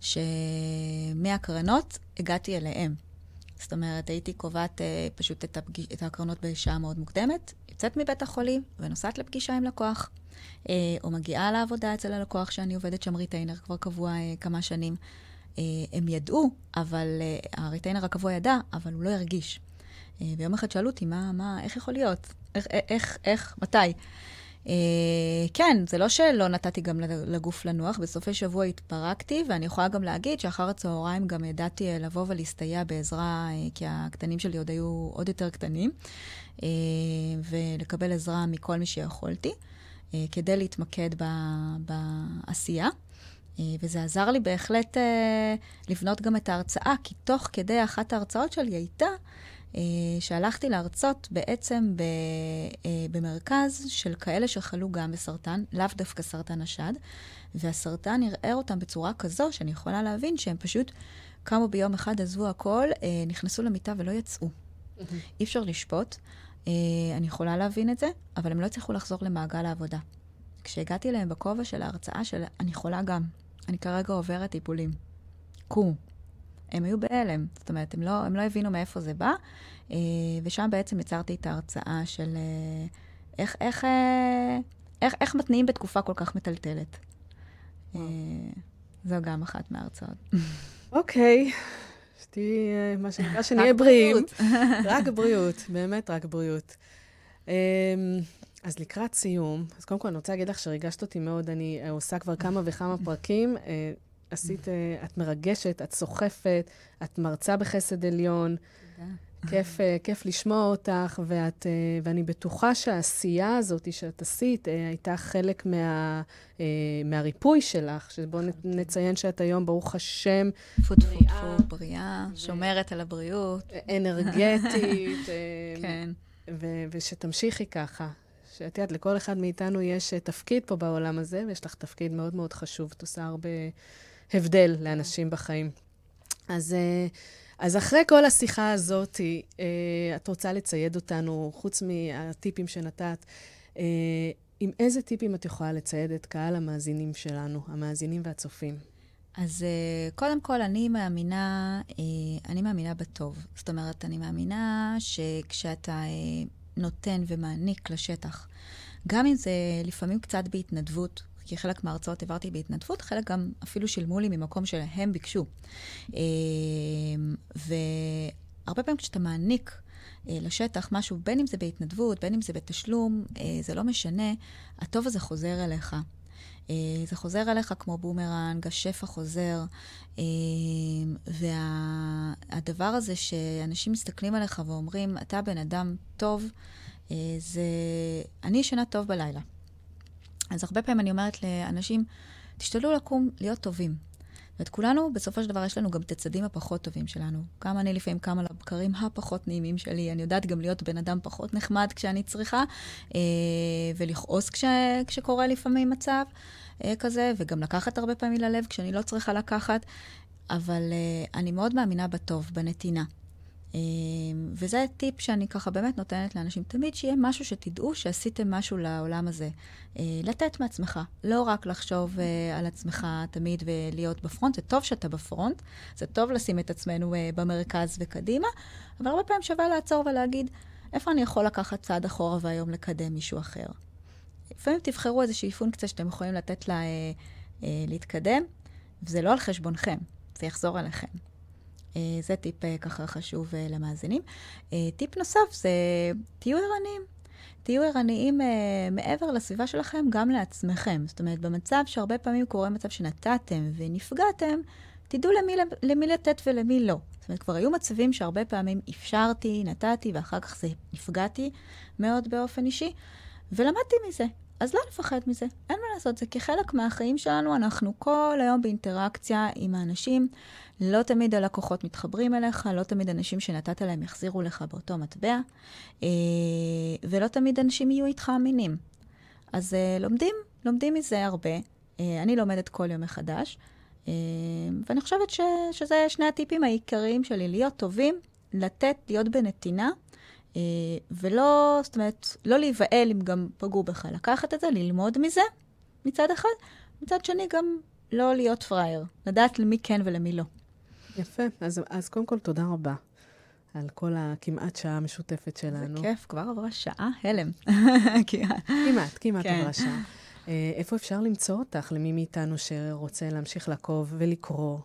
שמהקרנות 0.00 1.98
הגעתי 2.18 2.56
אליהם. 2.56 2.94
זאת 3.60 3.72
אומרת, 3.72 4.10
הייתי 4.10 4.32
קובעת 4.32 4.80
פשוט 5.14 5.44
את, 5.44 5.56
הפגיש, 5.56 5.86
את 5.92 6.02
ההקרנות 6.02 6.38
בשעה 6.42 6.78
מאוד 6.78 6.98
מוקדמת, 6.98 7.52
יוצאת 7.68 7.96
מבית 7.96 8.22
החולים 8.22 8.62
ונוסעת 8.78 9.18
לפגישה 9.18 9.56
עם 9.56 9.64
לקוח. 9.64 10.10
או 11.04 11.10
מגיעה 11.10 11.52
לעבודה 11.52 11.94
אצל 11.94 12.12
הלקוח 12.12 12.50
שאני 12.50 12.74
עובדת 12.74 13.02
שם 13.02 13.16
retainer 13.16 13.56
כבר 13.56 13.76
קבוע 13.76 14.14
כמה 14.40 14.62
שנים. 14.62 14.96
הם 15.92 16.08
ידעו, 16.08 16.50
אבל 16.76 17.06
ה 17.56 17.61
retainer 17.61 18.04
הקבוע 18.04 18.32
ידע, 18.32 18.56
אבל 18.72 18.92
הוא 18.92 19.02
לא 19.02 19.10
הרגיש. 19.10 19.60
ויום 20.20 20.54
אחד 20.54 20.70
שאלו 20.70 20.90
אותי, 20.90 21.06
מה, 21.06 21.32
מה, 21.32 21.62
איך 21.62 21.76
יכול 21.76 21.94
להיות? 21.94 22.26
איך, 22.54 22.66
איך, 22.88 23.18
איך, 23.24 23.56
מתי? 23.62 23.92
אה, 24.64 24.70
כן, 25.54 25.84
זה 25.88 25.98
לא 25.98 26.08
שלא 26.08 26.48
נתתי 26.48 26.80
גם 26.80 27.00
לגוף 27.00 27.64
לנוח, 27.64 27.98
בסופי 27.98 28.34
שבוע 28.34 28.64
התפרקתי, 28.64 29.44
ואני 29.48 29.66
יכולה 29.66 29.88
גם 29.88 30.02
להגיד 30.02 30.40
שאחר 30.40 30.68
הצהריים 30.68 31.26
גם 31.26 31.44
ידעתי 31.44 31.88
אה, 31.88 31.98
לבוא 31.98 32.24
ולהסתייע 32.28 32.84
בעזרה, 32.84 33.48
אה, 33.50 33.70
כי 33.74 33.84
הקטנים 33.88 34.38
שלי 34.38 34.58
עוד 34.58 34.70
היו 34.70 35.10
עוד 35.12 35.28
יותר 35.28 35.50
קטנים, 35.50 35.90
uh, 36.56 36.62
ולקבל 37.50 38.12
עזרה 38.12 38.46
מכל 38.46 38.76
מי 38.76 38.86
שיכולתי, 38.86 39.50
uh, 39.50 40.14
כדי 40.32 40.56
להתמקד 40.56 41.10
ב, 41.22 41.24
בעשייה. 41.78 42.88
וזה 43.82 44.02
עזר 44.02 44.30
לי 44.30 44.40
בהחלט 44.40 44.96
לבנות 45.88 46.20
גם 46.20 46.36
את 46.36 46.48
ההרצאה, 46.48 46.94
כי 47.04 47.14
תוך 47.24 47.48
כדי 47.52 47.84
אחת 47.84 48.12
ההרצאות 48.12 48.52
שלי 48.52 48.74
הייתה 48.74 49.06
אה, 49.06 49.14
שהלכתי 50.20 50.68
להרצות 50.68 51.28
בעצם 51.30 51.92
ב, 51.96 52.02
אה, 52.86 53.06
במרכז 53.10 53.84
של 53.88 54.14
כאלה 54.14 54.48
שחלו 54.48 54.92
גם 54.92 55.12
בסרטן, 55.12 55.64
לאו 55.72 55.86
דווקא 55.96 56.22
סרטן 56.22 56.62
השד, 56.62 56.92
והסרטן 57.54 58.20
ערער 58.22 58.56
אותם 58.56 58.78
בצורה 58.78 59.12
כזו 59.12 59.48
שאני 59.50 59.70
יכולה 59.70 60.02
להבין 60.02 60.36
שהם 60.36 60.56
פשוט 60.56 60.92
קמו 61.44 61.68
ביום 61.68 61.94
אחד, 61.94 62.20
עזבו 62.20 62.48
הכל, 62.48 62.88
אה, 63.02 63.24
נכנסו 63.26 63.62
למיטה 63.62 63.92
ולא 63.96 64.10
יצאו. 64.10 64.48
אי 65.40 65.44
אפשר 65.44 65.60
לשפוט. 65.60 66.16
אני 67.16 67.26
יכולה 67.26 67.56
להבין 67.56 67.90
את 67.90 67.98
זה, 67.98 68.08
אבל 68.36 68.52
הם 68.52 68.60
לא 68.60 68.66
הצליחו 68.66 68.92
לחזור 68.92 69.18
למעגל 69.22 69.66
העבודה. 69.66 69.98
כשהגעתי 70.64 71.08
אליהם 71.08 71.28
בכובע 71.28 71.64
של 71.64 71.82
ההרצאה 71.82 72.24
של 72.24 72.42
אני 72.60 72.74
חולה 72.74 73.02
גם, 73.02 73.22
אני 73.68 73.78
כרגע 73.78 74.14
עוברת 74.14 74.50
טיפולים. 74.50 74.90
קומו. 75.68 76.07
הם 76.72 76.84
היו 76.84 77.00
בהלם. 77.00 77.46
זאת 77.58 77.68
אומרת, 77.68 77.94
הם 77.94 78.02
לא, 78.02 78.10
הם 78.10 78.36
לא 78.36 78.42
הבינו 78.42 78.70
מאיפה 78.70 79.00
זה 79.00 79.14
בא, 79.14 79.32
אה, 79.90 79.96
ושם 80.42 80.68
בעצם 80.70 81.00
יצרתי 81.00 81.34
את 81.34 81.46
ההרצאה 81.46 82.02
של 82.04 82.36
אה, 82.36 82.86
איך, 83.38 83.56
איך, 83.60 83.84
אה, 83.84 84.58
איך, 85.02 85.14
איך 85.20 85.34
מתניעים 85.34 85.66
בתקופה 85.66 86.02
כל 86.02 86.14
כך 86.16 86.34
מטלטלת. 86.34 86.98
זו 89.04 89.16
גם 89.20 89.42
אחת 89.42 89.70
מההרצאות. 89.70 90.34
אוקיי. 90.92 91.52
שתהיי, 92.22 92.96
מה 92.98 93.12
שנקרא, 93.12 93.42
שנהיה 93.48 93.74
בריאים. 93.74 94.16
רק 94.84 95.08
בריאות, 95.08 95.56
באמת 95.68 96.10
רק 96.10 96.24
בריאות. 96.24 96.76
אז 98.62 98.78
לקראת 98.78 99.14
סיום, 99.14 99.66
אז 99.78 99.84
קודם 99.84 100.00
כל 100.00 100.08
אני 100.08 100.16
רוצה 100.16 100.32
להגיד 100.32 100.48
לך 100.48 100.58
שריגשת 100.58 101.02
אותי 101.02 101.18
מאוד, 101.18 101.50
אני 101.50 101.90
עושה 101.90 102.18
כבר 102.18 102.36
כמה 102.36 102.60
וכמה 102.64 102.96
פרקים. 103.04 103.56
עשית, 104.30 104.68
אה, 104.68 105.04
את 105.04 105.18
מרגשת, 105.18 105.82
את 105.82 105.94
סוחפת, 105.94 106.70
את 107.02 107.18
מרצה 107.18 107.56
בחסד 107.56 108.04
עליון. 108.04 108.56
תודה. 108.96 109.08
כיף, 109.50 109.80
אה, 109.80 109.96
כיף 110.04 110.26
לשמוע 110.26 110.64
אותך, 110.64 111.20
ואת, 111.26 111.66
אה, 111.66 111.72
ואני 112.02 112.22
בטוחה 112.22 112.74
שהעשייה 112.74 113.56
הזאת 113.56 113.92
שאת 113.92 114.22
עשית 114.22 114.68
הייתה 114.68 115.16
חלק 115.16 115.66
מה, 115.66 116.22
מהריפוי 117.04 117.60
שלך, 117.60 118.10
שבואו 118.10 118.42
נציין 118.64 119.16
שאת 119.16 119.40
היום, 119.40 119.66
ברוך 119.66 119.94
השם, 119.94 120.50
פו 120.88 120.94
בריאה, 120.96 121.56
בריאה, 121.68 122.26
שומרת 122.34 122.92
על 122.92 123.00
הבריאות. 123.00 123.72
אנרגטית. 123.96 125.26
כן. 125.82 126.10
ו- 126.50 126.84
ושתמשיכי 126.90 127.66
ככה. 127.66 128.08
שאת 128.58 128.78
יודעת, 128.78 128.92
לכל 128.92 129.16
אחד 129.16 129.38
מאיתנו 129.38 129.80
יש 129.80 130.14
תפקיד 130.14 130.62
פה 130.66 130.76
בעולם 130.76 131.18
הזה, 131.18 131.44
ויש 131.48 131.66
לך 131.66 131.74
תפקיד 131.74 132.12
מאוד 132.12 132.34
מאוד 132.34 132.52
חשוב. 132.52 132.92
את 132.96 133.02
עושה 133.02 133.24
הרבה 133.24 133.48
הבדל 134.34 134.76
לאנשים 134.80 135.30
בחיים. 135.30 135.70
אז, 136.48 136.74
אה, 136.74 137.06
אז 137.58 137.76
אחרי 137.76 138.00
כל 138.08 138.24
השיחה 138.24 138.72
הזאת, 138.72 139.20
אה, 139.60 140.16
את 140.16 140.28
רוצה 140.28 140.52
לצייד 140.52 140.96
אותנו, 140.96 141.52
חוץ 141.54 141.82
מהטיפים 141.82 142.66
שנתת, 142.66 143.24
אה, 143.78 143.84
עם 144.60 144.70
איזה 144.80 145.02
טיפים 145.02 145.34
את 145.34 145.44
יכולה 145.44 145.72
לצייד 145.72 146.12
את 146.12 146.26
קהל 146.26 146.56
המאזינים 146.56 147.14
שלנו, 147.14 147.60
המאזינים 147.66 148.22
והצופים? 148.24 148.78
אז 149.36 149.64
קודם 150.14 150.40
כל, 150.40 150.62
אני 150.62 150.88
מאמינה, 150.88 151.80
אני 152.48 152.62
מאמינה 152.62 152.94
בטוב. 152.94 153.46
זאת 153.56 153.68
אומרת, 153.68 154.04
אני 154.04 154.18
מאמינה 154.18 154.96
שכשאתה 154.98 156.02
נותן 156.76 157.22
ומעניק 157.26 157.90
לשטח, 157.90 158.48
גם 159.06 159.26
אם 159.26 159.34
זה 159.34 159.50
לפעמים 159.84 160.20
קצת 160.20 160.48
בהתנדבות, 160.48 161.22
כי 161.48 161.56
חלק 161.56 161.84
מההרצאות 161.84 162.22
העברתי 162.22 162.50
בהתנדבות, 162.50 163.02
חלק 163.02 163.30
גם 163.30 163.50
אפילו 163.62 163.88
שילמו 163.88 164.20
לי 164.20 164.28
ממקום 164.28 164.66
שהם 164.66 165.12
ביקשו. 165.12 165.46
אמ, 166.14 167.34
והרבה 167.56 168.82
פעמים 168.82 168.96
כשאתה 168.96 169.18
מעניק 169.18 169.80
אה, 170.28 170.38
לשטח 170.40 170.88
משהו, 170.92 171.18
בין 171.24 171.40
אם 171.40 171.46
זה 171.46 171.56
בהתנדבות, 171.56 172.20
בין 172.20 172.34
אם 172.34 172.42
זה 172.42 172.52
בתשלום, 172.52 173.24
אה, 173.40 173.44
זה 173.62 173.74
לא 173.74 173.84
משנה, 173.84 174.32
הטוב 174.78 175.06
הזה 175.06 175.20
חוזר 175.20 175.64
אליך. 175.64 175.96
אה, 176.70 176.74
זה 177.06 177.16
חוזר 177.16 177.52
אליך 177.52 177.74
כמו 177.78 177.98
בומרנג, 177.98 178.66
השפע 178.66 179.06
חוזר, 179.06 179.64
והדבר 181.26 182.84
הזה 182.84 183.16
שאנשים 183.16 183.92
מסתכלים 183.92 184.34
עליך 184.34 184.62
ואומרים, 184.66 185.18
אתה 185.18 185.42
בן 185.42 185.58
אדם 185.58 185.96
טוב, 186.16 186.44
זה... 187.38 187.62
אני 188.44 188.58
ישנה 188.58 188.84
טוב 188.84 189.06
בלילה. 189.06 189.40
אז 190.50 190.64
הרבה 190.64 190.82
פעמים 190.82 191.00
אני 191.00 191.10
אומרת 191.10 191.42
לאנשים, 191.42 192.04
תשתדלו 192.58 192.92
לקום, 192.92 193.30
להיות 193.40 193.58
טובים. 193.58 194.08
ואת 194.58 194.68
כולנו, 194.68 195.12
בסופו 195.12 195.42
של 195.42 195.48
דבר, 195.48 195.64
יש 195.64 195.78
לנו 195.78 195.90
גם 195.90 196.00
את 196.00 196.12
הצדים 196.12 196.44
הפחות 196.44 196.82
טובים 196.82 197.06
שלנו. 197.06 197.42
גם 197.64 197.78
אני 197.78 197.92
לפעמים 197.92 198.18
קמה 198.18 198.42
לבקרים 198.42 198.94
הפחות 198.94 199.48
נעימים 199.48 199.78
שלי. 199.78 200.12
אני 200.12 200.22
יודעת 200.22 200.46
גם 200.46 200.60
להיות 200.60 200.82
בן 200.82 200.98
אדם 200.98 201.18
פחות 201.22 201.54
נחמד 201.54 201.92
כשאני 201.96 202.22
צריכה, 202.22 202.64
אה, 203.14 203.20
ולכעוס 203.96 204.50
כש, 204.50 204.64
כשקורה 205.06 205.46
לפעמים 205.46 205.90
מצב 205.90 206.24
אה, 206.84 206.94
כזה, 206.98 207.32
וגם 207.36 207.60
לקחת 207.60 207.98
הרבה 207.98 208.14
פעמים 208.14 208.40
ללב 208.40 208.66
כשאני 208.68 208.92
לא 208.92 209.02
צריכה 209.02 209.32
לקחת. 209.32 209.86
אבל 210.50 210.82
אה, 210.92 211.40
אני 211.40 211.52
מאוד 211.52 211.74
מאמינה 211.74 212.08
בטוב, 212.08 212.50
בנתינה. 212.52 213.04
אמ, 213.74 214.50
וזה 214.54 214.84
טיפ 214.96 215.20
שאני 215.20 215.48
ככה 215.48 215.70
באמת 215.70 215.98
נותנת 215.98 216.34
לאנשים, 216.34 216.62
תמיד 216.62 216.94
שיהיה 216.94 217.14
משהו 217.18 217.44
שתדעו 217.44 217.94
שעשיתם 217.94 218.50
משהו 218.50 218.76
לעולם 218.76 219.28
הזה. 219.28 219.48
אה, 219.98 220.04
לתת 220.22 220.60
מעצמך, 220.60 221.00
לא 221.24 221.42
רק 221.42 221.66
לחשוב 221.66 222.20
אה, 222.20 222.58
על 222.58 222.66
עצמך 222.66 223.06
תמיד 223.30 223.62
ולהיות 223.66 224.22
בפרונט, 224.22 224.54
זה 224.54 224.62
טוב 224.62 224.84
שאתה 224.84 225.08
בפרונט, 225.08 225.62
זה 225.96 226.06
טוב 226.06 226.30
לשים 226.30 226.58
את 226.58 226.70
עצמנו 226.70 227.14
אה, 227.14 227.30
במרכז 227.34 227.96
וקדימה, 228.00 228.48
אבל 229.00 229.06
הרבה 229.06 229.22
פעמים 229.24 229.42
שווה 229.42 229.68
לעצור 229.68 230.04
ולהגיד, 230.06 230.50
איפה 230.92 231.10
אני 231.10 231.22
יכול 231.22 231.44
לקחת 231.44 231.82
צעד 231.82 232.04
אחורה 232.04 232.38
והיום 232.40 232.70
לקדם 232.70 233.14
מישהו 233.14 233.38
אחר. 233.38 233.66
לפעמים 234.50 234.80
תבחרו 234.82 235.22
איזושהי 235.22 235.50
פונקציה 235.50 235.88
שאתם 235.88 236.08
יכולים 236.08 236.34
לתת 236.34 236.68
לה 236.68 236.80
להתקדם, 237.62 238.42
וזה 239.02 239.22
לא 239.22 239.32
על 239.32 239.38
חשבונכם, 239.38 239.98
זה 240.38 240.46
יחזור 240.46 240.80
אליכם. 240.80 241.27
אה, 241.98 242.22
זה 242.22 242.36
טיפ 242.36 242.64
אה, 242.64 242.78
ככה 242.78 243.06
חשוב 243.06 243.54
אה, 243.54 243.66
למאזינים. 243.70 244.22
טיפ 244.96 245.16
נוסף 245.16 245.52
זה 245.52 245.70
תהיו 246.38 246.56
ערניים. 246.56 247.02
תהיו 247.62 247.82
ערניים 247.82 248.40
מעבר 248.92 249.30
לסביבה 249.30 249.66
שלכם, 249.66 250.04
גם 250.10 250.30
לעצמכם. 250.30 251.04
זאת 251.06 251.20
אומרת, 251.20 251.38
במצב 251.38 251.82
שהרבה 251.86 252.18
פעמים 252.18 252.46
קורה 252.46 252.70
מצב 252.70 252.88
שנתתם 252.88 253.70
ונפגעתם, 253.76 254.60
תדעו 255.08 255.32
למי, 255.32 255.56
למי 255.82 256.06
לתת 256.06 256.42
ולמי 256.46 256.80
לא. 256.80 256.96
זאת 257.20 257.28
אומרת, 257.28 257.42
כבר 257.42 257.54
היו 257.54 257.70
מצבים 257.70 258.12
שהרבה 258.12 258.44
פעמים 258.44 258.80
אפשרתי, 258.90 259.64
נתתי, 259.64 260.12
ואחר 260.14 260.40
כך 260.40 260.56
זה 260.60 260.68
נפגעתי 260.92 261.50
מאוד 261.98 262.28
באופן 262.30 262.66
אישי, 262.66 262.92
ולמדתי 263.52 263.96
מזה. 264.08 264.24
אז 264.60 264.74
לא 264.74 264.80
לפחד 264.88 265.20
מזה, 265.26 265.46
אין 265.70 265.78
מה 265.80 265.94
לעשות, 265.94 266.18
זה 266.18 266.26
כחלק 266.26 266.74
מהחיים 266.74 267.18
שלנו, 267.18 267.56
אנחנו 267.56 267.92
כל 267.98 268.38
היום 268.40 268.62
באינטראקציה 268.62 269.48
עם 269.54 269.74
האנשים. 269.74 270.28
לא 270.80 271.02
תמיד 271.02 271.34
הלקוחות 271.34 271.84
מתחברים 271.84 272.34
אליך, 272.34 272.68
לא 272.74 272.82
תמיד 272.82 273.10
אנשים 273.10 273.40
שנתת 273.40 273.82
להם 273.82 274.02
יחזירו 274.02 274.42
לך 274.42 274.64
באותו 274.70 274.98
מטבע, 274.98 275.38
אה, 276.02 276.08
ולא 277.04 277.26
תמיד 277.26 277.60
אנשים 277.60 277.90
יהיו 277.90 278.06
איתך 278.06 278.32
אמינים. 278.36 278.76
אז 279.52 279.74
אה, 279.74 279.98
לומדים, 280.00 280.34
לומדים 280.64 280.94
מזה 280.94 281.24
הרבה. 281.24 281.56
אה, 282.00 282.22
אני 282.22 282.36
לומדת 282.36 282.68
כל 282.68 282.90
יום 282.90 283.00
מחדש, 283.00 283.58
ואני 284.86 285.00
חושבת 285.00 285.30
ש, 285.30 285.40
שזה 285.72 286.04
שני 286.08 286.26
הטיפים 286.26 286.64
העיקריים 286.64 287.24
שלי, 287.24 287.48
להיות 287.48 287.76
טובים, 287.76 288.14
לתת, 288.52 288.96
להיות 289.08 289.28
בנתינה, 289.28 289.90
ולא, 291.10 291.80
זאת 291.82 291.96
אומרת, 291.96 292.36
לא 292.44 292.58
להיבהל 292.58 293.10
אם 293.10 293.20
גם 293.20 293.48
פגעו 293.58 293.82
בך, 293.82 294.06
לקחת 294.12 294.54
את 294.54 294.60
זה, 294.60 294.70
ללמוד 294.70 295.18
מזה 295.18 295.40
מצד 296.04 296.30
אחד, 296.30 296.48
מצד 297.02 297.24
שני 297.24 297.46
גם 297.50 297.76
לא 298.12 298.34
להיות 298.34 298.62
פראייר, 298.62 299.04
לדעת 299.26 299.58
למי 299.58 299.78
כן 299.82 300.00
ולמי 300.04 300.32
לא. 300.32 300.44
יפה. 301.18 301.42
אז, 301.60 301.80
אז 301.90 302.08
קודם 302.08 302.26
כל, 302.26 302.38
תודה 302.38 302.64
רבה 302.64 302.94
על 303.74 303.88
כל 303.94 304.12
הכמעט 304.16 304.76
שעה 304.76 304.96
המשותפת 304.96 305.56
שלנו. 305.56 305.96
זה 305.96 306.02
כיף, 306.02 306.26
כבר 306.28 306.46
עברה 306.50 306.70
שעה, 306.70 307.10
הלם. 307.22 307.50
כמעט, 308.26 309.18
כמעט 309.20 309.42
כן. 309.42 309.58
עברה 309.60 309.72
שעה. 309.72 310.02
אה, 310.48 310.72
איפה 310.74 310.96
אפשר 310.96 311.20
למצוא 311.20 311.58
אותך, 311.58 311.92
למי 311.92 312.12
מאיתנו 312.12 312.58
שרוצה 312.58 313.28
להמשיך 313.28 313.68
לעקוב 313.68 314.14
ולקרוא? 314.18 314.78